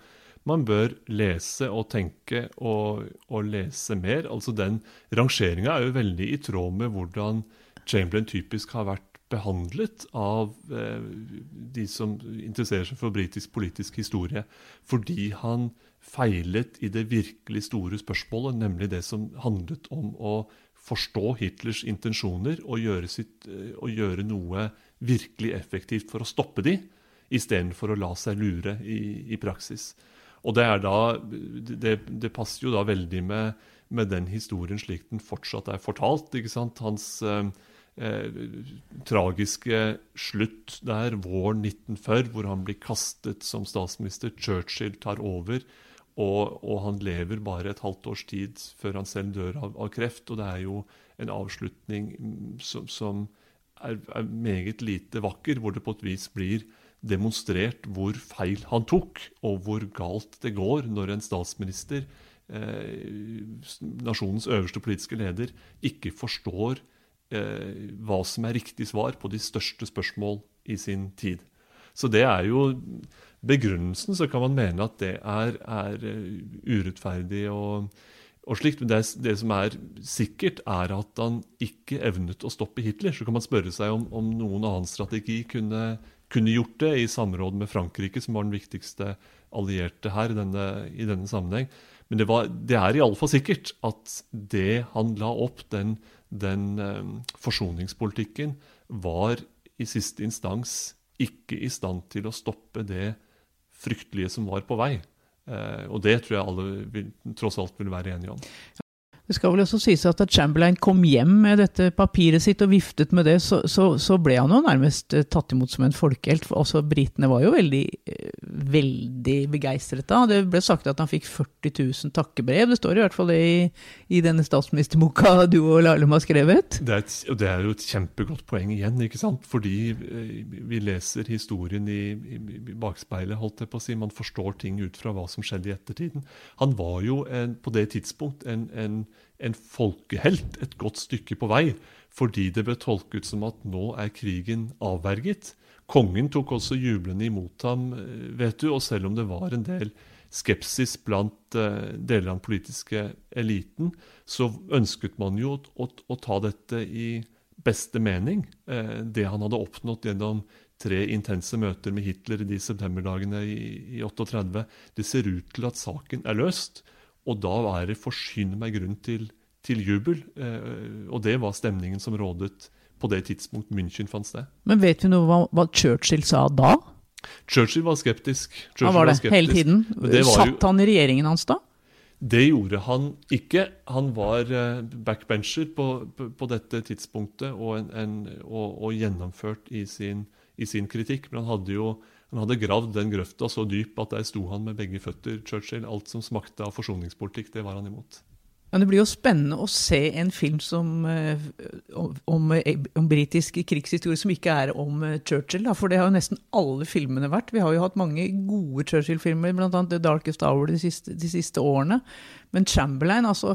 man 0.50 0.66
bør 0.68 0.92
lese 1.12 1.70
og 1.72 1.88
tenke 1.94 2.48
og, 2.60 3.06
og 3.32 3.48
lese 3.48 3.96
mer. 4.00 4.28
Altså 4.32 4.52
Den 4.56 4.82
rangeringa 5.16 5.78
er 5.78 5.88
jo 5.88 5.98
veldig 6.00 6.30
i 6.34 6.40
tråd 6.44 6.80
med 6.82 6.92
hvordan 6.96 7.44
Chamberlain 7.88 8.28
typisk 8.28 8.76
har 8.76 8.90
vært 8.90 9.13
behandlet 9.34 10.06
av 10.16 10.54
eh, 10.70 11.02
de 11.78 11.88
som 11.90 12.16
interesserer 12.22 12.88
seg 12.90 13.00
for 13.00 13.16
britisk 13.16 13.54
politisk 13.56 13.98
historie, 14.02 14.46
fordi 14.86 15.32
han 15.42 15.72
feilet 16.04 16.78
i 16.84 16.90
det 16.92 17.08
virkelig 17.12 17.66
store 17.70 18.00
spørsmålet, 18.02 18.60
nemlig 18.60 18.92
det 18.92 19.02
som 19.08 19.30
handlet 19.44 19.88
om 19.94 20.12
å 20.20 20.36
forstå 20.84 21.38
Hitlers 21.40 21.84
intensjoner 21.88 22.60
og 22.66 22.82
gjøre, 22.84 23.10
sitt, 23.12 23.48
eh, 23.48 23.72
og 23.80 23.94
gjøre 23.94 24.26
noe 24.28 24.70
virkelig 25.04 25.54
effektivt 25.56 26.12
for 26.12 26.24
å 26.24 26.28
stoppe 26.28 26.66
de, 26.66 26.78
istedenfor 27.34 27.94
å 27.94 28.00
la 28.00 28.12
seg 28.20 28.38
lure 28.40 28.78
i, 28.84 29.32
i 29.34 29.40
praksis. 29.42 29.94
Og 30.44 30.58
det, 30.58 30.66
da, 30.84 30.98
det, 31.24 31.96
det, 32.08 32.34
passer 32.36 32.68
jo 32.68 32.74
da 32.74 32.84
veldig 32.86 33.22
med, 33.24 33.62
med, 33.96 34.10
den 34.12 34.28
historien 34.28 34.80
slik 34.80 35.08
den 35.10 35.24
fortsatt 35.24 35.72
er 35.72 35.84
fortalt. 35.84 36.34
ikke 36.36 36.52
sant? 36.52 36.84
Hans... 36.84 37.16
Eh, 37.24 37.48
tragiske 39.06 39.80
slutt 40.18 40.80
der 40.82 41.14
våren 41.22 41.62
1940, 41.62 42.32
hvor 42.34 42.48
han 42.50 42.64
blir 42.66 42.80
kastet 42.82 43.46
som 43.46 43.68
statsminister. 43.70 44.34
Churchill 44.34 44.96
tar 44.98 45.22
over, 45.22 45.62
og, 46.14 46.60
og, 46.62 46.78
han 46.86 47.00
lever 47.02 47.42
bare 47.42 47.72
et 47.74 47.82
halvt 47.82 48.10
års 48.12 48.24
tid 48.30 48.62
før 48.78 49.00
han 49.02 49.10
selv 49.10 49.34
dør 49.34 49.58
av, 49.58 49.78
av 49.78 49.92
kreft. 49.94 50.26
Og 50.30 50.42
det 50.42 50.50
er 50.50 50.64
jo 50.66 50.84
en 51.22 51.34
avslutning 51.34 52.12
som, 52.62 52.88
som 52.90 53.28
er, 53.82 53.98
er, 54.14 54.26
meget 54.26 54.82
lite 54.86 55.22
vakker, 55.24 55.62
hvor 55.62 55.74
det 55.74 55.84
på 55.86 55.96
et 55.98 56.06
vis 56.06 56.28
blir 56.34 56.66
demonstrert 57.04 57.86
hvor 57.92 58.16
feil 58.16 58.62
han 58.70 58.86
tok, 58.88 59.20
og 59.44 59.66
hvor 59.66 59.86
galt 59.94 60.38
det 60.46 60.54
går 60.56 60.88
når 60.88 61.16
en 61.16 61.26
statsminister, 61.26 62.06
eh, 62.48 63.02
nasjonens 64.06 64.48
øverste 64.48 64.82
politiske 64.82 65.20
leder, 65.20 65.52
ikke 65.84 66.14
forstår 66.16 66.80
eh, 66.80 66.93
hva 68.04 68.22
som 68.28 68.46
er 68.48 68.58
riktig 68.58 68.90
svar 68.92 69.18
på 69.20 69.32
de 69.32 69.42
største 69.42 69.88
spørsmål 69.90 70.42
i 70.70 70.78
sin 70.80 71.10
tid. 71.20 71.44
Så 71.94 72.10
det 72.10 72.24
er 72.26 72.48
jo 72.50 72.72
begrunnelsen, 73.46 74.16
så 74.18 74.28
kan 74.32 74.44
man 74.46 74.58
mene 74.58 74.88
at 74.88 74.98
det 75.04 75.14
er, 75.20 75.58
er 75.62 76.08
eh, 76.08 76.42
urettferdig 76.66 77.44
og, 77.52 77.92
og 78.48 78.60
slikt. 78.60 78.82
Men 78.82 78.92
det, 78.94 79.02
det, 79.26 79.36
som 79.42 79.54
er 79.56 79.78
sikkert, 80.08 80.64
er 80.66 80.96
at 80.96 81.22
han 81.22 81.42
ikke 81.64 82.02
evnet 82.08 82.46
å 82.46 82.52
stoppe 82.54 82.86
Hitler. 82.86 83.14
Så 83.16 83.28
kan 83.28 83.38
man 83.38 83.46
spørre 83.46 83.74
seg 83.76 83.94
om, 83.94 84.08
om 84.16 84.32
noen 84.40 84.64
annen 84.64 84.90
strategi 84.90 85.42
kunne, 85.50 86.00
kunne, 86.34 86.56
gjort 86.56 86.80
det, 86.82 86.94
i 87.04 87.10
samråd 87.12 87.60
med 87.62 87.72
Frankrike, 87.72 88.24
som 88.24 88.40
var 88.40 88.48
den 88.48 88.56
viktigste 88.56 89.14
allierte 89.54 90.16
her 90.16 90.34
i 90.34 90.40
denne, 90.40 90.70
i 90.90 91.10
denne 91.10 91.30
sammenheng. 91.30 91.70
Men 92.14 92.22
det, 92.22 92.30
var, 92.30 92.46
det 92.46 92.78
er 92.78 93.00
iallfall 93.00 93.32
sikkert 93.32 93.72
at 93.82 94.20
det 94.32 94.84
han 94.94 95.16
la 95.18 95.32
opp, 95.34 95.66
den 95.74 95.96
den 96.34 96.80
eh, 96.82 97.02
forsoningspolitikken 97.42 98.56
var 99.04 99.42
i 99.78 99.88
siste 99.90 100.26
instans 100.26 100.94
ikke 101.22 101.58
i 101.62 101.70
stand 101.72 102.08
til 102.14 102.28
å 102.28 102.36
stoppe 102.36 102.84
det 102.88 103.14
fryktelige 103.84 104.32
som 104.34 104.48
var 104.50 104.66
på 104.68 104.78
vei. 104.80 104.96
Eh, 105.46 105.86
og 105.90 106.02
det 106.06 106.18
tror 106.24 106.38
jeg 106.38 106.48
alle 106.48 106.68
vil, 106.94 107.12
tross 107.38 107.60
alt 107.62 107.78
vil 107.80 107.94
være 107.94 108.16
enige 108.16 108.34
om. 108.34 108.42
Det 109.24 109.38
skal 109.38 109.54
vel 109.54 109.64
også 109.64 109.78
sies 109.80 110.02
at 110.10 110.20
da 110.20 110.26
Chamberlain 110.28 110.76
kom 110.76 111.00
hjem 111.08 111.32
med 111.46 111.62
dette 111.62 111.86
papiret 111.96 112.44
sitt 112.44 112.60
og 112.66 112.74
viftet 112.74 113.14
med 113.16 113.24
det, 113.30 113.38
så, 113.40 113.62
så, 113.72 113.94
så 113.96 114.18
ble 114.20 114.36
han 114.36 114.52
jo 114.52 114.60
nærmest 114.66 115.16
eh, 115.16 115.24
tatt 115.24 115.56
imot 115.56 115.72
som 115.72 115.86
en 115.88 115.96
folkehelt. 115.96 116.50
Altså, 116.52 116.82
britene 116.84 117.30
var 117.32 117.46
jo 117.46 117.54
veldig, 117.54 117.84
eh, 118.12 118.34
veldig 118.74 119.38
begeistret 119.54 120.10
da. 120.12 120.26
Det 120.28 120.42
ble 120.52 120.60
sagt 120.64 120.90
at 120.92 121.00
han 121.00 121.08
fikk 121.08 121.30
40 121.30 121.72
000 121.72 122.12
takkebrev. 122.18 122.74
Det 122.74 122.80
står 122.82 123.00
i 123.00 123.04
hvert 123.06 123.16
fall 123.16 123.32
det 123.32 123.40
i, 123.40 123.56
i 124.12 124.22
denne 124.26 124.44
statsministerboka 124.44 125.48
du 125.48 125.62
og 125.62 125.86
Lahlum 125.88 126.18
har 126.18 126.26
skrevet. 126.26 126.82
Det 126.84 126.98
er, 126.98 127.08
et, 127.08 127.18
det 127.40 127.48
er 127.48 127.64
jo 127.64 127.78
et 127.78 127.88
kjempegodt 127.94 128.44
poeng 128.50 128.76
igjen, 128.76 129.00
ikke 129.08 129.24
sant? 129.24 129.48
fordi 129.48 129.78
eh, 129.96 130.36
vi 130.68 130.84
leser 130.84 131.32
historien 131.32 131.88
i, 131.88 132.02
i, 132.12 132.42
i 132.60 132.76
bakspeilet, 132.76 133.40
holdt 133.40 133.64
jeg 133.64 133.72
på 133.72 133.80
å 133.80 133.88
si. 133.88 133.96
Man 134.04 134.12
forstår 134.12 134.60
ting 134.68 134.84
ut 134.84 135.00
fra 135.00 135.16
hva 135.16 135.30
som 135.32 135.48
skjedde 135.48 135.72
i 135.72 135.78
ettertiden. 135.78 136.28
Han 136.60 136.76
var 136.76 137.00
jo 137.08 137.24
en, 137.32 137.56
på 137.56 137.72
det 137.72 137.94
tidspunkt 137.96 138.44
en, 138.52 138.68
en 138.76 139.04
en 139.44 139.56
folkehelt 139.58 140.58
et 140.64 140.78
godt 140.82 141.02
stykke 141.02 141.38
på 141.40 141.50
vei, 141.52 141.66
fordi 142.14 142.50
det 142.54 142.66
ble 142.68 142.78
tolket 142.80 143.28
som 143.28 143.46
at 143.48 143.60
nå 143.68 143.92
er 144.00 144.14
krigen 144.14 144.70
avverget. 144.84 145.54
Kongen 145.90 146.30
tok 146.32 146.56
også 146.58 146.78
jublende 146.80 147.28
imot 147.28 147.66
ham, 147.68 147.92
eh, 147.98 148.32
vet 148.40 148.62
du, 148.62 148.72
og 148.74 148.82
selv 148.86 149.10
om 149.10 149.18
det 149.18 149.28
var 149.30 149.54
en 149.54 149.66
del 149.68 149.94
skepsis 150.34 150.96
blant 151.06 151.58
uh, 151.60 151.94
deler 151.94 152.32
av 152.32 152.40
den 152.40 152.46
politiske 152.46 153.04
eliten, 153.38 153.92
så 154.26 154.48
ønsket 154.74 155.20
man 155.22 155.38
jo 155.38 155.60
å, 155.60 155.60
å, 155.86 155.88
å 156.10 156.18
ta 156.18 156.40
dette 156.42 156.80
i 156.82 157.22
beste 157.64 158.02
mening. 158.02 158.42
Uh, 158.66 159.04
det 159.06 159.28
han 159.30 159.46
hadde 159.46 159.60
oppnådd 159.62 160.10
gjennom 160.10 160.42
tre 160.82 161.04
intense 161.14 161.58
møter 161.60 161.94
med 161.94 162.08
Hitler 162.08 162.42
i 162.42 162.50
de 162.50 162.58
septemberdagene 162.60 163.44
i, 163.46 163.60
i 164.00 164.02
38, 164.04 164.66
det 164.98 165.06
ser 165.08 165.30
ut 165.30 165.54
til 165.54 165.70
at 165.70 165.80
saken 165.80 166.26
er 166.26 166.40
løst. 166.40 166.82
Og 167.30 167.40
da 167.44 167.56
er 167.78 167.92
det 167.92 168.00
forsyn 168.00 168.58
meg 168.60 168.76
grunn 168.78 168.98
til, 169.06 169.30
til 169.64 169.84
jubel. 169.84 170.24
Eh, 170.36 171.10
og 171.10 171.24
det 171.26 171.38
var 171.44 171.56
stemningen 171.56 172.02
som 172.04 172.18
rådet 172.20 172.70
på 173.04 173.10
det 173.12 173.26
tidspunkt 173.28 173.72
München 173.76 174.08
fant 174.08 174.28
sted. 174.28 174.48
Men 174.70 174.82
vet 174.84 175.04
vi 175.04 175.12
noe 175.12 175.28
hva, 175.28 175.40
hva 175.52 175.68
Churchill 175.76 176.24
sa 176.28 176.48
da? 176.52 176.78
Churchill 177.48 177.84
var 177.84 177.98
skeptisk. 178.00 178.52
Churchill 178.74 178.90
han 178.90 178.96
var 178.96 179.08
det 179.08 179.16
var 179.16 179.22
skeptisk. 179.22 179.36
hele 179.36 179.54
tiden. 179.54 179.86
Satt 180.28 180.56
jo, 180.56 180.58
han 180.68 180.84
i 180.84 180.88
regjeringen 180.90 181.28
hans 181.28 181.48
da? 181.50 181.60
Det 182.24 182.46
gjorde 182.46 182.80
han 182.86 183.10
ikke. 183.36 183.66
Han 183.92 184.14
var 184.16 184.48
eh, 184.48 184.84
backbencher 185.08 185.68
på, 185.76 185.88
på, 186.16 186.30
på 186.40 186.50
dette 186.52 186.80
tidspunktet 186.88 187.52
og, 187.52 187.82
en, 187.82 187.90
en, 188.00 188.16
og, 188.46 188.78
og 188.80 188.96
gjennomført 188.96 189.72
i 189.76 189.84
sin, 189.90 190.26
i 190.56 190.68
sin, 190.70 190.88
kritikk. 190.88 191.28
Men 191.32 191.44
han 191.44 191.58
hadde 191.58 191.76
jo 191.76 191.90
han 192.34 192.42
hadde 192.42 192.58
gravd 192.58 192.96
den 192.96 193.12
grøfta 193.14 193.46
så 193.52 193.62
dyp 193.70 194.00
at 194.02 194.16
der 194.16 194.24
sto 194.26 194.48
han 194.50 194.64
med 194.66 194.80
begge 194.80 194.98
føtter. 195.00 195.38
Churchill, 195.46 195.86
Alt 195.86 196.10
som 196.10 196.24
smakte 196.26 196.66
av 196.66 196.74
forsoningspolitikk, 196.74 197.52
det 197.54 197.62
var 197.62 197.78
han 197.78 197.92
imot. 197.92 198.24
Men 198.74 198.82
det 198.82 198.88
blir 198.90 199.04
jo 199.04 199.06
spennende 199.06 199.60
å 199.62 199.68
se 199.70 200.00
en 200.18 200.32
film 200.34 200.58
som, 200.58 201.04
eh, 201.06 201.38
om, 201.94 202.16
om, 202.26 202.54
om 202.98 203.10
britisk 203.12 203.60
krigshistorie 203.70 204.18
som 204.18 204.32
ikke 204.34 204.56
er 204.64 204.72
om 204.74 205.04
eh, 205.06 205.20
Churchill. 205.22 205.70
For 205.78 205.94
det 205.94 206.00
har 206.02 206.10
jo 206.10 206.16
nesten 206.16 206.42
alle 206.58 206.88
filmene 206.90 207.30
vært. 207.30 207.54
Vi 207.54 207.62
har 207.62 207.76
jo 207.76 207.84
hatt 207.84 208.00
mange 208.02 208.26
gode 208.50 208.88
Churchill-filmer, 208.90 209.54
bl.a. 209.54 209.70
The 209.70 210.02
Darkest 210.02 210.42
Hour 210.42 210.74
de 210.74 210.80
siste, 210.82 211.14
de 211.14 211.30
siste 211.30 211.62
årene. 211.62 212.00
Men 212.58 212.66
Chamberlain, 212.66 213.30
altså 213.30 213.54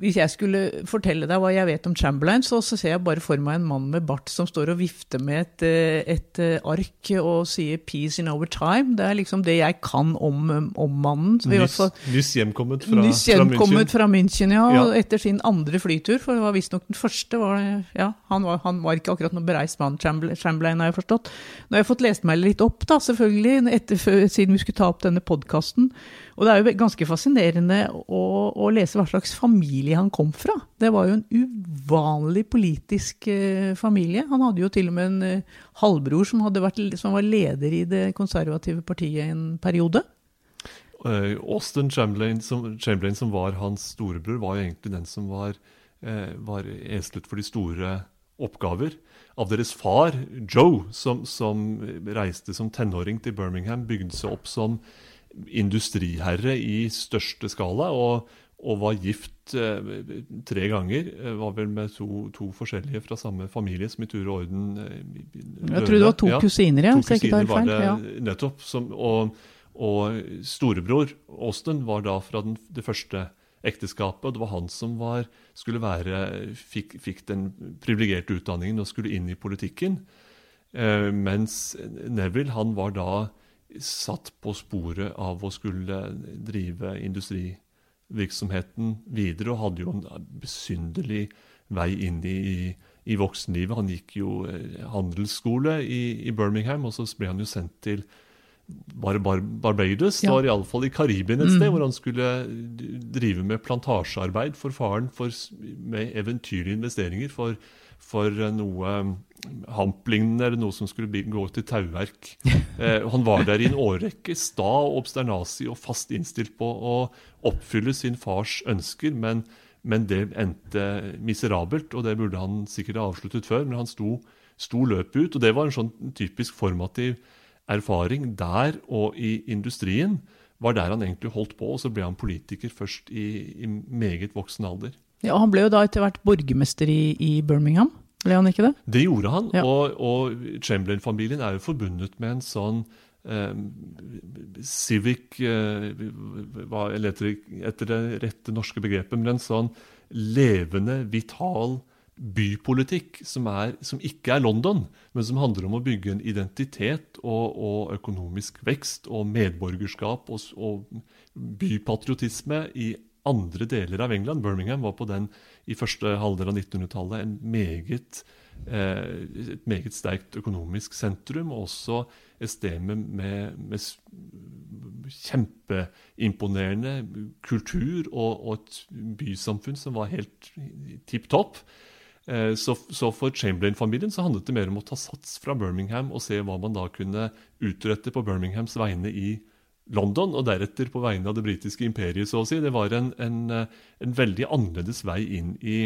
hvis 0.00 0.16
jeg 0.18 0.32
skulle 0.32 0.60
fortelle 0.88 1.28
deg 1.28 1.40
hva 1.40 1.52
jeg 1.54 1.68
vet 1.68 1.86
om 1.88 1.94
Chamberlain, 1.96 2.42
så, 2.44 2.58
så, 2.64 2.76
ser 2.78 2.96
jeg 2.96 3.02
bare 3.06 3.22
for 3.22 3.40
meg 3.42 3.60
en 3.60 3.68
mann 3.68 3.86
med 3.92 4.04
bart 4.08 4.28
som 4.32 4.48
står 4.48 4.72
og 4.74 4.80
vifter 4.80 5.22
med 5.22 5.44
et, 5.44 5.64
eh, 5.64 6.16
et, 6.16 6.40
eh, 6.42 6.58
ark 6.66 7.12
og 7.20 7.46
sier 7.48 7.78
'peace 7.78 8.18
in 8.20 8.28
over 8.28 8.50
time'. 8.50 8.96
Det 8.98 9.06
er 9.06 9.14
liksom 9.14 9.44
det 9.46 9.58
jeg 9.58 9.80
kan 9.80 10.16
om, 10.20 10.50
om 10.76 10.90
mannen. 10.90 11.38
Nyss, 11.46 12.34
hjemkommet 12.36 12.84
fra, 12.84 13.00
nyss 13.00 13.24
hjemkommet 13.30 13.90
fra 13.90 14.08
München. 14.10 14.52
ja, 14.52 14.66
ja. 14.74 14.84
Etter 14.96 15.18
sin 15.18 15.40
andre 15.44 15.78
flytur. 15.78 16.18
For 16.18 16.34
det 16.34 16.42
var 16.42 16.52
visstnok 16.52 16.86
den 16.88 16.98
første. 16.98 17.38
Var, 17.38 17.84
ja, 17.94 18.12
han, 18.28 18.42
var, 18.42 18.60
han, 18.64 18.82
var, 18.82 18.98
ikke 18.98 19.14
akkurat 19.14 19.32
noen 19.32 19.46
bereist 19.46 19.78
mann, 19.78 19.98
Chamberlain, 19.98 20.80
har 20.80 20.90
jeg 20.90 20.98
forstått. 21.00 21.30
Nå 21.70 21.76
har 21.76 21.84
jeg 21.84 21.90
fått 21.92 22.04
lest 22.04 22.24
meg 22.24 22.42
litt 22.42 22.60
opp, 22.60 22.86
da, 22.86 22.98
selvfølgelig, 22.98 23.72
etter, 23.72 23.96
siden 24.28 24.56
vi 24.56 24.62
skulle 24.64 24.80
ta 24.82 24.90
opp 24.90 25.02
denne 25.06 25.22
podkasten. 25.22 25.92
Og 26.36 26.44
det 26.44 26.52
er 26.52 26.60
jo 26.60 26.76
ganske 26.76 27.06
fascinerende 27.08 27.78
å, 28.12 28.22
å, 28.52 28.68
lese 28.74 28.98
hva 28.98 29.06
slags 29.08 29.32
familie 29.36 29.75
han 29.96 30.10
kom 30.10 30.32
fra. 30.32 30.54
Det 30.80 30.90
var 30.94 31.08
jo 31.08 31.16
en 31.18 31.24
uvanlig 31.30 32.46
politisk 32.50 33.28
eh, 33.28 33.74
familie. 33.78 34.24
Han 34.30 34.44
hadde 34.46 34.62
jo 34.62 34.70
til 34.72 34.90
og 34.90 34.96
med 34.96 35.10
en 35.10 35.22
eh, 35.26 35.56
halvbror 35.82 36.28
som, 36.28 36.44
vært, 36.48 36.80
som, 36.96 37.16
var 37.16 37.26
leder 37.26 37.72
i 37.72 37.84
det 37.88 38.04
konservative 38.16 38.82
partiet 38.86 39.30
en 39.30 39.56
periode. 39.62 40.02
Uh, 41.04 41.36
Austin 41.44 41.90
Chamberlain 41.92 42.40
som, 42.40 42.78
Chamberlain, 42.80 43.14
som 43.14 43.30
var 43.34 43.58
hans 43.60 43.92
storebror, 43.94 44.40
var 44.42 44.56
jo 44.56 44.66
egentlig 44.66 44.94
den 44.94 45.06
som 45.06 45.28
var, 45.30 45.58
var 46.44 46.66
eslet 46.66 47.26
for 47.26 47.40
de 47.40 47.44
store 47.46 47.90
oppgaver. 48.42 48.96
Av 49.40 49.48
deres 49.50 49.72
far, 49.76 50.16
Joe, 50.48 50.84
som, 50.94 51.24
som 51.28 51.80
reiste 52.16 52.54
som 52.56 52.70
tenåring 52.72 53.20
til 53.24 53.34
Birmingham, 53.36 53.86
bygde 53.88 54.16
seg 54.16 54.36
opp 54.36 54.48
som 54.50 54.78
industriherre 55.46 56.56
i 56.56 56.86
største 56.92 57.50
skala. 57.52 57.90
og, 57.92 58.28
og 58.56 58.78
var 58.80 58.96
gift 58.96 59.52
eh, 59.54 59.90
tre 60.48 60.68
ganger. 60.72 61.10
Eh, 61.12 61.34
var 61.36 61.52
vel 61.58 61.68
med 61.72 61.92
to, 61.92 62.26
to, 62.34 62.48
forskjellige 62.56 63.02
fra 63.04 63.18
samme 63.20 63.50
familie, 63.52 63.88
som 63.92 64.06
i 64.06 64.08
tur 64.10 64.24
og 64.24 64.46
orden 64.46 64.70
døde. 64.76 65.74
Jeg 65.74 65.84
tror 65.84 65.96
det 65.96 66.06
var 66.06 66.16
to 66.22 66.30
ja, 66.30 66.40
kusiner, 66.40 66.88
ja. 66.90 66.94
To 66.96 67.04
kusiner 67.04 67.50
var 67.50 67.68
det 67.68 67.80
ja. 67.84 67.94
nettopp. 68.30 68.64
Som, 68.64 68.88
og, 68.92 69.36
og, 69.76 70.20
storebror 70.46 71.12
Austin 71.36 71.84
var 71.88 72.06
da 72.06 72.16
fra 72.24 72.42
den, 72.46 72.56
det 72.72 72.86
første 72.86 73.28
ekteskapet, 73.66 74.28
og 74.28 74.36
det 74.36 74.42
var 74.44 74.52
han 74.54 74.70
som 74.72 74.96
var, 75.00 75.26
skulle 75.56 75.82
være, 75.82 76.54
fikk, 76.56 76.96
fikk 77.02 77.26
den 77.28 77.48
privilegerte 77.82 78.38
utdanningen 78.38 78.80
og 78.80 78.88
skulle 78.88 79.12
inn 79.16 79.28
i 79.28 79.38
politikken. 79.38 80.00
Eh, 80.72 81.10
mens 81.12 81.76
Neville 82.08 82.54
han 82.56 82.76
var 82.78 82.96
da 82.96 83.10
satt 83.82 84.30
på 84.40 84.54
sporet 84.56 85.12
av 85.20 85.42
å 85.44 85.52
skulle 85.52 86.00
drive 86.46 86.96
industrivirksomheten 88.06 88.96
videre, 89.06 89.52
og 89.52 89.62
hadde 89.64 89.82
jo 89.82 89.94
en 89.94 90.26
besynderlig 90.40 91.28
vei 91.68 91.90
inn 92.06 92.20
i, 92.24 92.76
i 93.04 93.16
voksenlivet. 93.16 93.76
Han 93.76 93.90
gikk 93.90 94.16
jo 94.20 94.44
eh, 94.46 94.84
handelsskole 94.92 95.80
i, 95.82 96.22
i, 96.26 96.32
Birmingham, 96.32 96.84
og 96.86 96.94
så 96.94 97.06
ble 97.18 97.32
han 97.32 97.40
jo 97.42 97.46
sendt 97.46 97.74
til 97.82 98.04
Bar 98.66 99.18
Bar 99.22 99.40
Barbados, 99.40 100.24
ja. 100.24 100.32
var 100.32 100.46
iallfall 100.46 100.88
i 100.88 100.90
Karibien 100.90 101.40
et 101.40 101.52
sted, 101.52 101.68
mm. 101.68 101.72
hvor 101.74 101.84
han 101.84 101.94
skulle 101.94 102.30
drive 103.14 103.44
med 103.46 103.62
plantasjearbeid 103.62 104.56
for 104.58 104.74
faren 104.74 105.06
for, 105.14 105.30
med 105.60 106.10
eventyrlige 106.18 106.74
investeringer 106.74 107.30
for, 107.30 107.54
for 108.02 108.30
noe 108.30 108.96
hamplignende 109.76 110.46
eller 110.46 110.60
noe 110.60 110.74
som 110.74 110.88
skulle 110.90 111.24
gå 111.30 111.48
til 111.54 111.66
tauverk. 111.66 112.36
Eh, 112.76 113.06
han 113.08 113.22
var 113.24 113.40
der 113.48 113.62
i 113.64 113.70
en 113.70 113.78
årrekke, 113.80 114.34
sta 114.36 114.66
og 114.84 114.98
obsternasi 114.98 115.64
og 115.72 115.78
fast 115.80 116.10
innstilt 116.12 116.58
på 116.60 116.66
å 116.68 116.96
oppfylle 117.48 117.94
sin 117.96 118.18
fars 118.20 118.58
ønsker, 118.68 119.14
men, 119.16 119.46
men, 119.80 120.04
det 120.10 120.34
endte 120.36 121.14
miserabelt, 121.24 121.96
og 121.96 122.04
det 122.04 122.18
burde 122.20 122.36
han 122.36 122.66
sikkert 122.68 123.00
ha 123.00 123.06
avsluttet 123.08 123.48
før. 123.48 123.64
Men 123.64 123.80
han 123.80 123.88
sto, 123.88 124.18
sto 124.60 124.82
løpet 124.84 125.16
ut, 125.16 125.38
og 125.38 125.46
det 125.46 125.54
var 125.56 125.70
en 125.70 125.76
sånn 125.78 126.12
typisk 126.20 126.52
formativ 126.58 127.16
erfaring 127.72 128.34
der 128.36 128.76
og 128.92 129.16
i 129.16 129.38
industrien. 129.48 130.20
var 130.60 130.76
der 130.76 130.92
han 130.92 131.02
egentlig 131.02 131.32
holdt 131.32 131.56
på, 131.56 131.72
og 131.72 131.80
så 131.80 131.88
ble 131.88 132.04
han 132.04 132.16
politiker 132.16 132.68
først 132.68 133.08
i, 133.08 133.56
i 133.60 133.66
meget 133.66 134.36
voksen 134.36 134.64
alder. 134.64 134.92
Ja, 135.24 135.36
Han 135.38 135.50
ble 135.52 135.66
jo 135.66 135.72
da 135.72 135.82
etter 135.84 136.04
hvert 136.04 136.20
borgermester 136.24 136.88
i, 136.88 137.16
i 137.20 137.40
Birmingham? 137.40 137.90
Ble 138.24 138.38
han 138.38 138.48
ikke 138.48 138.68
det? 138.68 138.72
Det 138.96 139.02
gjorde 139.04 139.32
han. 139.32 139.50
Ja. 139.54 139.64
Og, 139.66 139.98
og 140.00 140.62
Chamberlain-familien 140.64 141.42
er 141.44 141.56
jo 141.56 141.66
forbundet 141.66 142.16
med 142.22 142.38
en 142.38 142.44
sånn 142.44 142.80
eh, 143.28 143.52
civic 144.64 145.40
eh, 145.44 145.90
hva, 146.70 146.88
etter, 146.96 147.36
etter 147.60 147.92
det 147.92 148.00
rette 148.24 148.54
norske 148.54 148.82
begrepet, 148.82 149.18
men 149.18 149.36
en 149.36 149.42
sånn 149.42 149.70
levende, 150.10 151.02
vital 151.12 151.80
bypolitikk 152.16 153.20
som, 153.28 153.48
er, 153.52 153.74
som, 153.84 154.00
ikke 154.00 154.38
er 154.38 154.44
London, 154.44 154.86
men 155.12 155.26
som 155.26 155.40
handler 155.40 155.66
om 155.68 155.76
å 155.76 155.82
bygge 155.84 156.14
en 156.14 156.22
identitet 156.24 157.20
og, 157.20 157.52
og 157.52 157.92
økonomisk 157.98 158.62
vekst 158.64 159.10
og 159.12 159.28
medborgerskap 159.28 160.30
og, 160.32 160.46
og 160.56 161.02
bypatriotisme 161.60 162.62
i 162.72 162.94
andre 163.26 163.68
deler 163.68 164.02
av 164.04 164.12
England. 164.14 164.42
Birmingham 164.44 164.84
var 164.86 164.96
på 164.98 165.06
den 165.08 165.28
i 165.66 165.76
første 165.78 166.16
halvdel 166.20 166.52
av 166.52 166.58
1900-tallet 166.58 167.24
en 167.24 167.34
meget, 167.42 168.22
eh, 168.66 169.02
et 169.56 169.66
meget 169.68 169.96
sterkt 169.96 170.38
økonomisk 170.38 170.94
sentrum, 170.96 171.52
og 171.54 171.66
også 171.66 172.04
et 172.40 172.52
sted 172.52 172.80
med, 172.84 173.02
med, 173.18 173.58
med 173.70 173.80
kjempeimponerende 175.10 176.94
kultur 177.46 178.08
og, 178.12 178.46
og, 178.46 178.54
et 178.60 178.80
bysamfunn 179.18 179.78
som 179.78 179.96
var 179.98 180.12
helt 180.12 180.52
tipp 181.08 181.28
topp. 181.32 181.60
Eh, 182.26 182.54
så, 182.58 182.74
så, 182.90 183.10
for 183.14 183.30
Chamberlain-familien 183.34 184.10
så 184.10 184.26
handlet 184.26 184.48
det 184.48 184.56
mer 184.56 184.70
om 184.70 184.80
å 184.80 184.86
ta 184.86 184.98
sats 184.98 185.38
fra 185.42 185.54
Birmingham 185.58 186.10
og 186.12 186.24
se 186.24 186.40
hva 186.42 186.58
man 186.60 186.74
da 186.76 186.88
kunne 186.92 187.30
utrette 187.62 188.12
på 188.12 188.24
Birminghams 188.26 188.76
vegne 188.78 189.12
i 189.12 189.36
London, 189.94 190.34
og 190.34 190.46
deretter 190.48 190.90
på 190.90 191.02
vegne 191.04 191.30
av 191.30 191.36
det 191.36 191.44
britiske 191.46 191.86
imperiet, 191.86 192.28
så 192.30 192.42
å 192.42 192.48
si. 192.48 192.58
Det 192.62 192.72
var 192.74 192.94
en, 192.96 193.12
en, 193.22 193.38
eh, 193.54 193.84
en 194.02 194.16
veldig 194.18 194.48
annerledes 194.50 195.04
vei 195.06 195.20
inn 195.38 195.54
i 195.62 195.78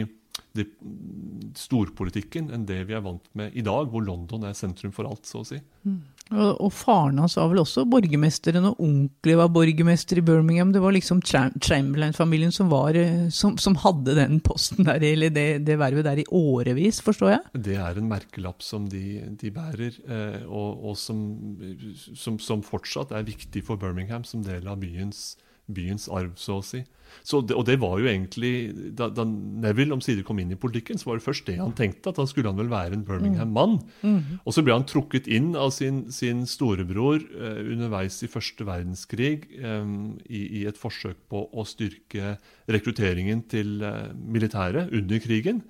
storpolitikken 1.56 2.50
enn 2.54 2.66
det 2.68 2.82
vi 2.88 2.96
er 2.96 3.04
vant 3.04 3.26
med 3.38 3.54
i 3.56 3.64
dag, 3.66 3.90
hvor 3.90 4.02
London 4.04 4.46
er 4.48 4.56
sentrum 4.58 4.92
for 4.94 5.08
alt, 5.08 5.28
så 5.28 5.42
å 5.42 5.46
si. 5.46 5.60
Og, 6.30 6.60
og 6.62 6.70
faren 6.74 7.18
hans 7.18 7.34
var 7.38 7.48
vel 7.50 7.62
også 7.62 7.84
borgermesteren, 7.90 8.68
og 8.68 8.82
onkelen 8.84 9.40
var 9.40 9.50
borgermester 9.54 10.20
i 10.20 10.24
Birmingham. 10.26 10.70
Det 10.74 10.82
var 10.82 10.94
liksom 10.94 11.22
Chamberlain-familien 11.26 12.54
som, 12.54 12.70
eh, 12.94 13.26
som, 13.34 13.56
som 13.58 13.78
hadde 13.82 14.14
den 14.18 14.38
posten 14.46 14.86
der, 14.86 15.02
eller 15.10 15.34
det, 15.34 15.48
det 15.66 15.78
vervet 15.80 16.06
der 16.06 16.22
i 16.22 16.28
årevis, 16.30 17.02
forstår 17.02 17.34
jeg? 17.34 17.62
Det 17.66 17.78
er 17.82 17.98
en 17.98 18.10
merkelapp 18.10 18.62
som 18.62 18.86
de, 18.90 19.20
de 19.40 19.54
bærer, 19.54 19.98
eh, 20.06 20.42
og, 20.46 20.90
og 20.92 20.98
som, 20.98 21.22
som, 22.14 22.38
som 22.38 22.62
fortsatt 22.66 23.14
er 23.16 23.26
viktig 23.26 23.64
for 23.66 23.80
Birmingham 23.80 24.26
som 24.26 24.46
del 24.46 24.70
av 24.70 24.78
byens, 24.82 25.32
byens 25.74 26.08
arv, 26.12 26.34
så 26.40 26.60
å 26.60 26.64
si. 26.64 26.84
Så 27.26 27.40
det, 27.42 27.56
og 27.58 27.64
det 27.66 27.76
var 27.82 27.98
jo 28.00 28.08
egentlig, 28.08 28.70
da, 28.96 29.08
da 29.12 29.24
Neville 29.26 29.94
omsider 29.96 30.24
kom 30.26 30.38
inn 30.42 30.52
i 30.54 30.58
politikken, 30.60 30.98
så 30.98 31.10
var 31.10 31.18
det 31.18 31.24
først 31.24 31.48
det 31.48 31.56
han 31.58 31.74
tenkte, 31.76 32.12
at 32.12 32.20
han 32.22 32.28
skulle 32.30 32.52
han 32.52 32.60
vel 32.60 32.70
være 32.70 32.96
en 32.96 33.04
Birmingham-mann. 33.06 33.78
Og 34.44 34.54
så 34.54 34.64
ble 34.66 34.76
han 34.76 34.86
trukket 34.88 35.26
inn 35.30 35.52
av 35.58 35.72
sin, 35.74 36.04
sin 36.14 36.44
storebror 36.48 37.18
eh, 37.18 37.60
underveis 37.74 38.20
i 38.22 38.30
første 38.30 38.66
verdenskrig 38.68 39.50
eh, 39.58 39.92
i, 40.28 40.44
i 40.62 40.64
et 40.70 40.80
forsøk 40.80 41.18
på 41.32 41.44
å 41.50 41.66
styrke 41.68 42.36
rekrutteringen 42.70 43.44
til 43.50 43.82
eh, 43.82 44.10
militæret 44.14 44.94
under 44.94 45.22
krigen. 45.22 45.64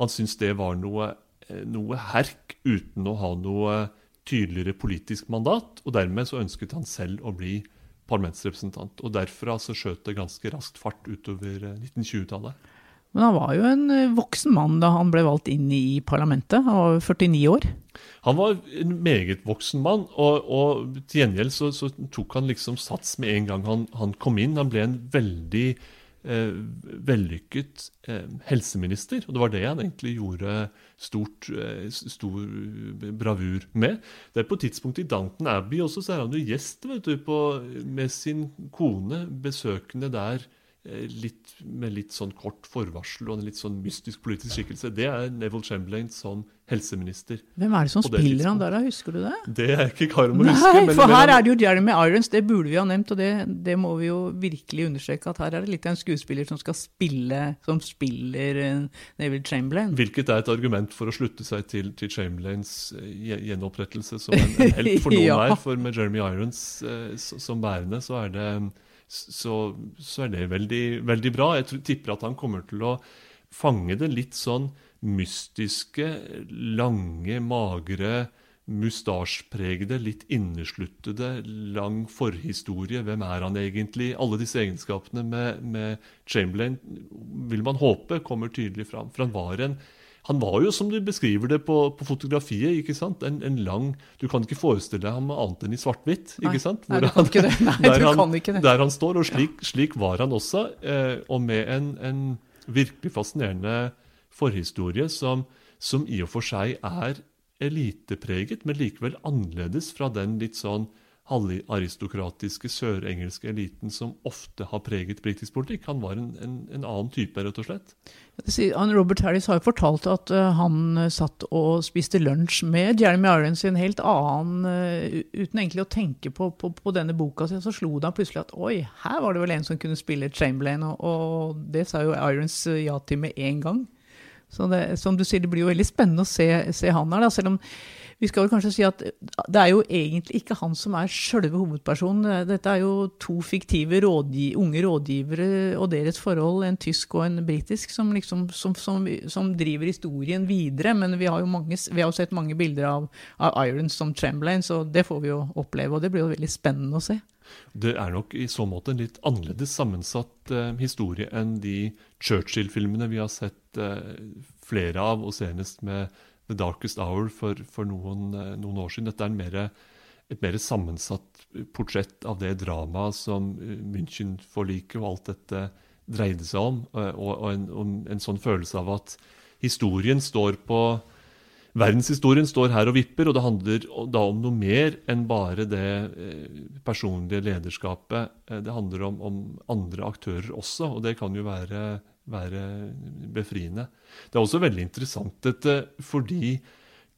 Han 0.00 0.10
syntes 0.12 0.38
det 0.40 0.54
var 0.58 0.78
noe, 0.80 1.12
eh, 1.48 1.64
noe 1.68 1.98
herk 2.12 2.58
uten 2.64 3.08
å 3.08 3.18
ha 3.20 3.34
noe 3.38 3.80
tydeligere 4.28 4.76
politisk 4.76 5.30
mandat, 5.32 5.80
og 5.86 5.94
dermed 5.96 6.28
så 6.28 6.42
ønsket 6.42 6.74
han 6.76 6.84
selv 6.88 7.24
å 7.24 7.32
bli 7.36 7.62
parlamentsrepresentant. 8.08 9.04
Og 9.04 9.14
derfra 9.14 9.58
så 9.62 9.76
skjøt 9.76 10.04
det 10.08 10.18
ganske 10.18 10.52
raskt 10.54 10.80
fart 10.80 11.00
utover 11.08 11.62
eh, 11.70 11.80
1920-tallet. 11.92 12.74
Men 13.16 13.24
han 13.24 13.36
var 13.38 13.52
jo 13.56 13.66
en 13.68 13.84
eh, 13.94 14.14
voksen 14.16 14.54
mann 14.56 14.80
da 14.82 14.92
han 14.94 15.12
ble 15.12 15.24
valgt 15.26 15.48
inn 15.52 15.68
i 15.72 16.00
parlamentet. 16.04 16.64
Han 16.66 16.80
var 16.80 16.96
jo 16.96 17.04
49 17.06 17.44
år. 17.54 17.68
Han 18.26 18.36
var 18.38 18.58
en 18.82 18.96
meget 19.02 19.46
voksen 19.48 19.82
mann, 19.82 20.04
og, 20.20 20.44
og 20.44 20.98
til 21.08 21.24
gjengjeld 21.24 21.54
så, 21.54 21.70
så 21.74 21.88
tok 22.14 22.36
han 22.38 22.50
liksom 22.50 22.76
sats 22.80 23.16
med 23.22 23.32
en 23.32 23.48
gang 23.48 23.64
han, 23.66 23.86
han 23.98 24.12
kom 24.22 24.38
inn. 24.40 24.58
Han 24.60 24.70
ble 24.72 24.84
en 24.84 24.98
veldig 25.14 25.68
eh, 26.28 26.52
vellykket 27.08 27.88
eh, 28.08 28.28
helseminister, 28.50 29.24
og 29.26 29.34
det 29.34 29.42
var 29.42 29.52
det 29.54 29.64
han 29.64 29.82
egentlig 29.82 30.14
gjorde 30.18 30.58
stort, 31.00 31.48
eh, 31.50 31.88
stor 31.90 32.44
bravur 33.20 33.66
med. 33.72 33.98
Det 34.34 34.44
er 34.44 34.50
på 34.50 34.60
tidspunktet 34.60 35.06
i 35.06 35.10
Downton 35.10 35.50
Abbey 35.50 35.82
også, 35.84 36.04
så 36.04 36.14
er 36.14 36.22
han 36.24 36.36
jo 36.36 36.44
gjest 36.44 36.88
vet 36.90 37.08
du, 37.08 37.16
på, 37.24 37.40
med 37.84 38.12
sin 38.12 38.48
kone, 38.74 39.24
besøkende 39.42 40.12
der 40.12 40.44
eh, 40.44 40.57
litt, 41.22 41.56
med 41.64 41.92
litt 41.96 42.14
sånn 42.16 42.30
kort 42.38 42.66
forvarsel 42.70 43.28
og 43.30 43.38
en 43.38 43.44
litt 43.48 43.58
sånn 43.60 43.80
mystisk 43.84 44.22
politisk 44.24 44.54
skikkelse. 44.58 44.90
Det 44.96 45.08
er 45.10 45.28
Neville 45.34 45.64
Chamberlain 45.66 46.08
som 46.12 46.46
helseminister. 46.68 47.38
Hvem 47.56 47.72
er 47.78 47.86
det 47.88 47.92
som 47.94 48.02
spiller 48.04 48.42
det 48.42 48.44
han 48.44 48.58
der, 48.60 48.74
da? 48.76 48.80
Husker 48.84 49.14
du 49.16 49.22
det? 49.24 49.34
Det 49.56 49.68
er 49.72 49.86
ikke 49.88 50.08
kar 50.12 50.32
om 50.34 50.42
å 50.42 50.46
huske. 50.50 50.72
Nei, 50.76 50.96
for 50.98 51.12
her 51.16 51.30
er 51.32 51.44
det 51.46 51.48
jo 51.48 51.56
Jeremy 51.62 51.94
Irons, 52.08 52.28
det 52.32 52.42
burde 52.48 52.68
vi 52.68 52.76
ha 52.76 52.84
nevnt, 52.88 53.14
og 53.14 53.20
det, 53.20 53.28
det 53.64 53.76
må 53.80 53.94
vi 53.96 54.10
jo 54.10 54.18
virkelig 54.36 54.88
understreke. 54.90 55.32
At 55.32 55.40
her 55.40 55.56
er 55.56 55.64
det 55.64 55.72
litt 55.72 55.88
av 55.88 55.94
en 55.94 56.00
skuespiller 56.00 56.48
som 56.50 56.60
skal 56.60 56.76
spille, 56.76 57.40
som 57.64 57.80
spiller 57.84 58.60
eh, 58.66 58.82
Neville 59.22 59.48
Chamberlain. 59.48 59.94
Hvilket 59.96 60.28
er 60.34 60.44
et 60.44 60.52
argument 60.52 60.92
for 60.96 61.08
å 61.08 61.16
slutte 61.16 61.46
seg 61.48 61.64
til, 61.72 61.92
til 61.96 62.12
Chamberlains 62.12 62.74
eh, 63.00 63.08
gjenopprettelse 63.48 64.20
som 64.20 64.36
en, 64.36 64.52
en 64.68 64.76
helt 64.82 65.00
for 65.04 65.12
noen 65.16 65.24
Ja. 65.24 65.40
er. 65.48 65.56
For 65.64 65.80
med 65.80 65.96
Jeremy 65.96 66.20
Irons 66.20 66.60
eh, 66.84 67.16
som 67.16 67.64
bærende, 67.64 68.02
så 68.04 68.20
er 68.26 68.36
det, 68.36 68.48
så, 69.08 69.54
så 69.96 70.26
er 70.26 70.34
det 70.34 70.50
veldig, 70.52 70.84
veldig 71.08 71.32
bra. 71.34 71.54
Jeg 71.56 71.68
tror, 71.70 71.84
tipper 71.86 72.14
at 72.14 72.26
han 72.26 72.36
kommer 72.38 72.66
til 72.68 72.84
å 72.84 72.98
fange 73.48 73.96
det 73.96 74.10
litt 74.12 74.36
sånn 74.36 74.68
mystiske, 75.08 76.06
lange, 76.50 77.38
magre, 77.40 78.28
mustasjpregede, 78.68 79.96
litt 80.02 80.26
innesluttede, 80.34 81.38
lang 81.76 82.02
forhistorie. 82.12 83.00
Hvem 83.06 83.24
er 83.24 83.46
han 83.46 83.56
egentlig? 83.56 84.10
Alle 84.20 84.40
disse 84.40 84.60
egenskapene 84.60 85.24
med, 85.24 85.62
med 85.64 86.10
Chamberlain 86.28 86.76
vil 87.48 87.64
man 87.64 87.80
håpe 87.80 88.20
kommer 88.26 88.52
tydelig 88.52 88.90
fram. 88.90 89.08
For 89.14 89.24
han 89.24 89.32
var 89.32 89.64
en 89.64 89.78
han 90.28 90.40
var 90.42 90.58
jo, 90.60 90.70
som 90.74 90.90
du 90.92 90.98
beskriver 91.00 91.48
det 91.48 91.62
på, 91.64 91.76
på 91.96 92.04
fotografiet, 92.04 92.76
ikke 92.82 92.92
sant? 92.96 93.22
En, 93.24 93.38
en 93.46 93.56
lang 93.64 93.94
Du 94.20 94.26
kan 94.28 94.44
ikke 94.44 94.58
forestille 94.60 95.08
ham 95.08 95.30
annet 95.32 95.64
enn 95.64 95.76
i 95.76 95.80
svart-hvitt. 95.80 96.34
Ikke 96.44 96.60
sant? 96.60 96.84
Nei, 96.92 97.00
du 97.00 97.08
kan 97.14 97.30
ikke 97.30 97.46
det. 97.46 97.54
Nei, 97.64 97.94
du 97.96 98.04
han, 98.04 98.20
kan 98.20 98.36
ikke 98.36 98.54
det. 98.58 98.62
Der 98.66 98.82
han 98.82 98.92
står, 98.92 99.22
og 99.22 99.28
slik, 99.30 99.62
slik 99.64 99.96
var 99.96 100.20
han 100.20 100.34
også. 100.36 100.66
Eh, 100.84 101.14
og 101.32 101.40
med 101.46 101.72
en, 101.72 101.88
en 102.04 102.20
virkelig 102.68 103.14
fascinerende 103.14 103.78
forhistorie 104.28 105.08
som, 105.08 105.46
som 105.80 106.04
i 106.04 106.20
og 106.20 106.28
for 106.34 106.44
seg 106.44 106.76
er 106.84 107.22
elitepreget, 107.64 108.68
men 108.68 108.78
likevel 108.78 109.16
annerledes 109.26 109.90
fra 109.96 110.10
den 110.12 110.36
litt 110.42 110.60
sånn 110.60 110.90
halvaristokratiske 111.28 112.70
sørengelske 112.72 113.50
eliten 113.50 113.92
som 113.92 114.14
ofte 114.28 114.64
har 114.70 114.80
preget 114.84 115.20
britisk 115.24 115.54
politikk. 115.58 115.84
Han 115.88 116.00
var 116.00 116.16
en, 116.16 116.30
en, 116.40 116.54
en 116.72 116.86
annen 116.86 117.10
type, 117.12 117.36
rett 117.44 117.60
og 117.60 117.68
slett. 117.68 117.92
Robert 118.94 119.20
Harris 119.20 119.48
har 119.50 119.58
jo 119.58 119.66
fortalt 119.66 120.06
at 120.08 120.30
eh, 120.32 120.52
han 120.56 120.96
eh, 120.96 121.10
satt 121.12 121.44
og 121.50 121.84
spiste 121.84 122.20
lunsj 122.22 122.62
med 122.70 123.02
Jeremy 123.02 123.28
Irons 123.28 123.64
i 123.64 123.68
en 123.72 123.80
helt 123.80 124.00
annen 124.00 124.64
eh, 124.70 125.18
Uten 125.34 125.58
egentlig 125.58 125.84
å 125.84 125.90
tenke 125.90 126.30
på, 126.30 126.50
på, 126.56 126.70
på 126.72 126.94
denne 126.94 127.16
boka 127.18 127.48
så 127.50 127.60
slo 127.74 127.98
det 127.98 128.08
han 128.08 128.16
plutselig 128.16 128.44
at 128.46 128.54
oi, 128.56 128.86
her 129.02 129.20
var 129.24 129.34
det 129.34 129.42
vel 129.42 129.56
en 129.58 129.66
som 129.66 129.80
kunne 129.80 129.98
spille 129.98 130.30
Chamberlain, 130.32 130.86
og, 130.86 131.02
og 131.02 131.62
det 131.74 131.88
sa 131.90 132.04
jo 132.06 132.16
Irons 132.16 132.62
ja 132.78 132.96
til 133.04 133.24
med 133.26 133.36
en 133.36 133.62
gang. 133.64 133.86
Så 134.48 134.66
det, 134.70 134.96
som 134.96 135.16
du 135.16 135.24
sier, 135.26 135.42
det 135.44 135.50
blir 135.52 135.66
jo 135.66 135.70
veldig 135.72 135.84
spennende 135.84 136.24
å 136.24 136.28
se, 136.28 136.46
se 136.72 136.92
han 136.94 137.12
her, 137.12 137.26
da, 137.26 137.32
selv 137.32 137.52
om 137.52 137.58
vi 138.18 138.26
skal 138.26 138.44
vel 138.44 138.50
kanskje 138.50 138.72
si 138.74 138.84
at 138.86 139.02
det 139.46 139.60
er 139.60 139.68
jo 139.70 139.82
egentlig 139.84 140.40
ikke 140.40 140.56
han 140.58 140.74
som 140.78 140.96
er 140.98 141.10
sjølve 141.12 141.54
hovedpersonen. 141.54 142.48
Dette 142.48 142.72
er 142.72 142.82
jo 142.82 143.06
to 143.22 143.38
fiktive 143.46 144.00
rådgi 144.02 144.48
unge 144.58 144.82
rådgivere 144.82 145.48
og 145.78 145.92
deres 145.92 146.18
forhold, 146.18 146.64
en 146.66 146.80
tysk 146.82 147.14
og 147.14 147.28
en 147.28 147.44
britisk, 147.46 147.94
som, 147.94 148.10
liksom, 148.16 148.48
som, 148.50 148.74
som, 148.74 149.06
som 149.30 149.52
driver 149.58 149.86
historien 149.86 150.48
videre. 150.50 150.96
Men 150.98 151.14
vi 151.20 151.30
har 151.30 151.44
jo 151.44 151.50
mange, 151.50 151.78
vi 151.78 152.02
har 152.02 152.14
sett 152.16 152.34
mange 152.34 152.58
bilder 152.58 152.90
av, 152.90 153.08
av 153.38 153.58
Irons 153.68 153.94
som 153.94 154.10
Chamberlain, 154.14 154.66
så 154.66 154.82
det 154.82 155.06
får 155.06 155.22
vi 155.22 155.30
jo 155.30 155.44
oppleve. 155.54 155.94
Og 155.94 156.02
det 156.02 156.10
blir 156.10 156.26
jo 156.26 156.32
veldig 156.34 156.50
spennende 156.50 156.98
å 156.98 157.04
se. 157.10 157.20
Det 157.72 157.94
er 157.96 158.12
nok 158.12 158.34
i 158.36 158.48
så 158.50 158.66
måte 158.68 158.92
en 158.92 159.00
litt 159.00 159.22
annerledes 159.26 159.72
sammensatt 159.78 160.52
eh, 160.52 160.74
historie 160.82 161.30
enn 161.32 161.58
de 161.62 161.92
Churchill-filmene 162.20 163.08
vi 163.08 163.20
har 163.22 163.30
sett 163.32 163.78
eh, 163.80 164.18
flere 164.68 165.00
av, 165.00 165.22
og 165.24 165.32
senest 165.36 165.84
med 165.86 166.10
The 166.48 166.56
Darkest 166.56 166.98
Hour 166.98 167.28
for, 167.32 167.60
for 167.68 167.88
noen, 167.88 168.32
eh, 168.34 168.54
noen 168.60 168.80
år 168.84 168.92
siden. 168.92 169.10
Dette 169.10 169.26
er 169.26 169.32
en 169.32 169.38
mere, 169.38 169.66
et 170.32 170.40
mer 170.44 170.56
sammensatt 170.60 171.44
portrett 171.76 172.24
av 172.28 172.40
det 172.42 172.54
dramaet 172.64 173.16
som 173.16 173.52
eh, 173.60 173.76
München-forliket 173.76 174.98
og 175.02 175.10
alt 175.12 175.30
dette 175.34 175.68
dreide 176.08 176.48
seg 176.48 176.72
om, 176.72 176.82
eh, 176.96 177.12
og, 177.12 177.30
og, 177.36 177.46
en, 177.52 177.68
og 177.68 178.10
en 178.14 178.24
sånn 178.24 178.40
følelse 178.40 178.80
av 178.80 178.90
at 178.96 179.16
historien 179.64 180.22
står 180.24 180.60
på 180.68 180.82
Verdenshistorien 181.78 182.46
står 182.48 182.72
her 182.72 182.88
og 182.90 182.96
vipper, 182.96 183.28
og 183.28 183.34
det 183.36 183.42
handler 183.44 183.84
da 184.10 184.22
om 184.26 184.38
noe 184.42 184.56
mer 184.56 184.96
enn 185.06 185.26
bare 185.28 185.66
det 185.68 186.80
personlige 186.82 187.44
lederskapet. 187.44 188.32
Det 188.48 188.72
handler 188.72 189.04
om, 189.06 189.20
om 189.22 189.36
andre 189.70 190.08
aktører 190.08 190.48
også, 190.56 190.88
og 190.96 191.04
det 191.04 191.12
kan 191.20 191.36
jo 191.36 191.44
være, 191.46 191.82
være 192.28 192.62
befriende. 193.34 193.88
Det 194.28 194.38
er 194.38 194.44
også 194.44 194.60
veldig 194.62 194.84
interessant 194.84 195.38
dette 195.44 195.80
fordi 196.04 196.58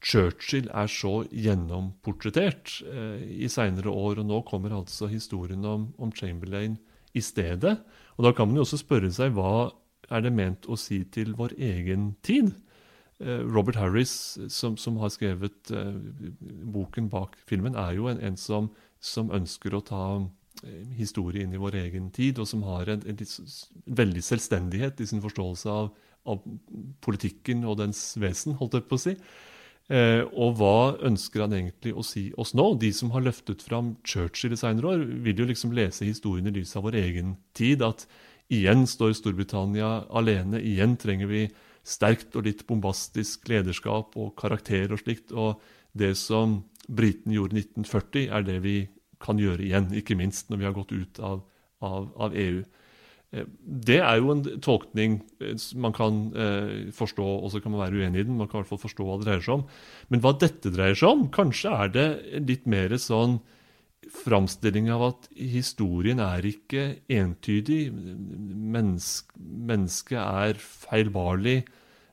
Churchill 0.01 0.69
er 0.73 0.89
så 0.89 1.21
gjennomportrettert 1.29 2.79
eh, 2.89 3.21
i 3.45 3.49
seinere 3.51 3.91
år, 3.93 4.23
og 4.23 4.25
nå 4.31 4.41
kommer 4.49 4.73
altså 4.73 5.09
historien 5.11 5.65
om, 5.67 5.91
om 6.01 6.13
Chamberlain 6.15 6.79
i 7.13 7.21
stedet. 7.21 7.77
Og 8.17 8.25
da 8.25 8.33
kan 8.33 8.49
man 8.49 8.57
jo 8.57 8.65
også 8.65 8.81
spørre 8.81 9.11
seg 9.13 9.35
hva 9.37 9.69
er 10.11 10.25
det 10.25 10.33
ment 10.35 10.65
å 10.67 10.77
si 10.79 11.03
til 11.13 11.35
vår 11.37 11.53
egen 11.61 12.15
tid? 12.25 12.49
Eh, 13.21 13.45
Robert 13.45 13.77
Harris, 13.77 14.39
som, 14.49 14.77
som 14.77 14.97
har 15.03 15.13
skrevet 15.13 15.71
eh, 15.75 15.93
boken 16.73 17.11
bak 17.13 17.37
filmen, 17.45 17.77
er 17.77 17.93
jo 17.99 18.09
en, 18.09 18.21
en 18.25 18.39
som, 18.39 18.71
som 18.97 19.29
ønsker 19.33 19.77
å 19.77 19.85
ta 19.85 20.05
historie 20.97 21.45
inn 21.45 21.53
i 21.55 21.61
vår 21.61 21.79
egen 21.85 22.09
tid, 22.13 22.39
og 22.39 22.47
som 22.49 22.63
har 22.67 22.89
en, 22.93 23.03
en 23.07 23.17
en 23.17 23.95
veldig 24.01 24.23
selvstendighet 24.25 25.01
i 25.01 25.07
sin 25.09 25.23
forståelse 25.23 25.69
av, 25.69 25.89
av 26.29 26.43
politikken 27.01 27.65
og 27.65 27.79
dens 27.81 28.01
vesen, 28.21 28.57
holdt 28.59 28.77
jeg 28.77 28.87
på 28.89 28.99
å 28.99 29.03
si. 29.05 29.15
Eh, 29.91 30.21
og 30.39 30.55
hva 30.59 30.95
ønsker 31.03 31.43
han 31.43 31.55
egentlig 31.57 31.91
å 31.97 32.03
si 32.05 32.29
oss 32.39 32.53
nå? 32.55 32.67
De 32.79 32.91
som 32.95 33.11
har 33.15 33.25
løftet 33.25 33.63
fram 33.65 33.95
Churchill 34.07 34.55
i 34.55 34.59
senere 34.59 34.93
år, 34.93 35.03
vil 35.25 35.41
jo 35.41 35.49
liksom 35.49 35.73
lese 35.75 36.07
historien 36.07 36.47
i 36.47 36.53
lys 36.55 36.75
av 36.79 36.85
vår 36.87 36.99
egen 37.01 37.35
tid. 37.57 37.83
At 37.83 38.05
igjen 38.53 38.85
står 38.87 39.17
Storbritannia 39.17 40.05
alene, 40.13 40.61
igjen 40.61 40.95
trenger 41.01 41.31
vi 41.31 41.45
sterkt 41.83 42.37
og 42.37 42.45
litt 42.45 42.63
bombastisk 42.69 43.49
lederskap 43.49 44.15
og 44.15 44.35
karakter 44.39 44.93
og 44.93 45.01
slikt. 45.01 45.33
Og 45.33 45.59
det 45.97 46.13
som 46.19 46.61
britene 46.87 47.35
gjorde 47.35 47.57
i 47.57 47.65
1940, 47.65 48.29
er 48.31 48.47
det 48.47 48.59
vi 48.63 48.77
kan 49.23 49.39
gjøre 49.41 49.65
igjen, 49.65 49.89
ikke 49.97 50.17
minst 50.19 50.51
når 50.51 50.61
vi 50.61 50.67
har 50.69 50.77
gått 50.77 50.93
ut 50.93 51.21
av, 51.23 51.41
av, 51.85 52.11
av 52.27 52.37
EU. 52.37 52.61
Eh, 53.31 53.47
det 53.87 53.99
er 54.03 54.19
jo 54.19 54.33
en 54.33 54.43
tolkning 54.63 55.21
eh, 55.39 55.55
man 55.79 55.95
kan 55.95 56.21
eh, 56.35 56.91
forstå, 56.95 57.27
og 57.39 57.53
så 57.53 57.63
kan 57.63 57.73
man 57.73 57.85
være 57.85 58.03
uenig 58.03 58.25
i 58.25 58.27
den. 58.27 58.37
Man 58.39 58.51
kan 58.51 58.59
i 58.59 58.63
hvert 58.63 58.73
fall 58.73 58.83
forstå 58.83 59.07
hva 59.07 59.17
det 59.19 59.29
dreier 59.29 59.45
seg 59.45 59.59
om. 59.59 59.65
Men 60.11 60.23
hva 60.23 60.35
dette 60.41 60.73
dreier 60.73 60.99
seg 60.99 61.15
om, 61.15 61.25
kanskje 61.33 61.75
er 61.77 61.95
det 61.95 62.07
litt 62.49 62.69
mer 62.69 62.95
sånn 62.99 63.39
framstilling 64.11 64.89
av 64.91 65.03
at 65.11 65.27
historien 65.37 66.19
er 66.23 66.45
ikke 66.47 66.87
entydig. 67.11 67.83
Mennesk, 67.93 69.31
mennesket 69.39 70.19
er 70.19 70.59
feilbarlig. 70.59 71.61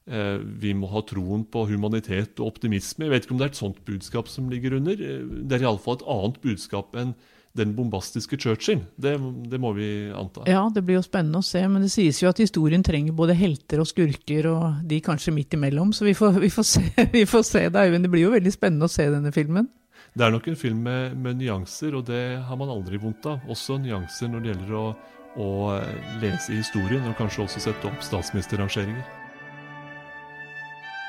Eh, 0.08 0.38
vi 0.40 0.72
må 0.72 0.88
ha 0.88 1.02
troen 1.04 1.42
på 1.44 1.66
humanitet 1.68 2.38
og 2.40 2.54
optimisme. 2.54 3.04
Jeg 3.04 3.12
vet 3.12 3.26
ikke 3.26 3.34
om 3.34 3.40
det 3.40 3.48
er 3.48 3.52
et 3.52 3.60
sånt 3.60 3.82
budskap 3.84 4.30
som 4.32 4.48
ligger 4.48 4.78
under. 4.78 4.96
Eh, 4.96 5.26
det 5.44 5.58
er 5.58 5.66
iallfall 5.66 5.98
et 5.98 6.06
annet 6.08 6.38
budskap 6.44 6.96
enn 6.96 7.12
den 7.58 7.74
bombastiske 7.76 8.38
Churchill. 8.40 8.80
Det, 8.96 9.16
det, 9.50 9.60
må 9.60 9.72
vi 9.76 9.88
anta. 10.14 10.44
Ja, 10.48 10.68
det 10.72 10.84
blir 10.86 10.98
jo 10.98 11.04
spennende 11.04 11.42
å 11.42 11.46
se. 11.46 11.60
Men 11.68 11.84
det 11.84 11.90
sies 11.92 12.22
jo 12.22 12.30
at 12.30 12.40
historien 12.40 12.84
trenger 12.86 13.16
både 13.16 13.36
helter 13.36 13.82
og 13.82 13.90
skurker, 13.90 14.48
og 14.52 14.86
de 14.88 15.02
kanskje 15.04 15.34
midt 15.34 15.58
imellom. 15.58 15.92
Så 15.92 16.06
vi 16.08 16.16
får, 16.16 16.40
vi 16.40 16.52
får 16.54 16.68
se, 16.70 16.86
vi 17.18 17.26
får 17.28 17.44
se 17.50 17.66
det, 17.68 17.84
Øyvind. 17.84 18.08
Det 18.08 18.14
blir 18.14 18.28
jo 18.28 18.32
veldig 18.36 18.54
spennende 18.54 18.88
å 18.88 18.94
se 18.94 19.10
denne 19.12 19.34
filmen. 19.34 19.68
Det 20.16 20.24
er 20.24 20.32
nok 20.32 20.48
en 20.48 20.58
film 20.58 20.80
med, 20.86 21.18
med, 21.20 21.36
nyanser, 21.42 21.92
og 21.98 22.08
det 22.08 22.22
har 22.48 22.58
man 22.58 22.72
aldri 22.72 22.98
vondt 23.02 23.28
av. 23.28 23.44
Også 23.50 23.76
nyanser 23.82 24.32
når 24.32 24.44
det 24.44 24.54
gjelder 24.54 24.74
å, 24.78 24.86
å 25.44 25.52
lese 26.22 26.56
historien, 26.56 27.04
og 27.10 27.18
kanskje 27.20 27.44
også 27.44 27.68
sette 27.68 27.90
opp 27.90 28.06
statsministerrangeringer. 28.06 29.17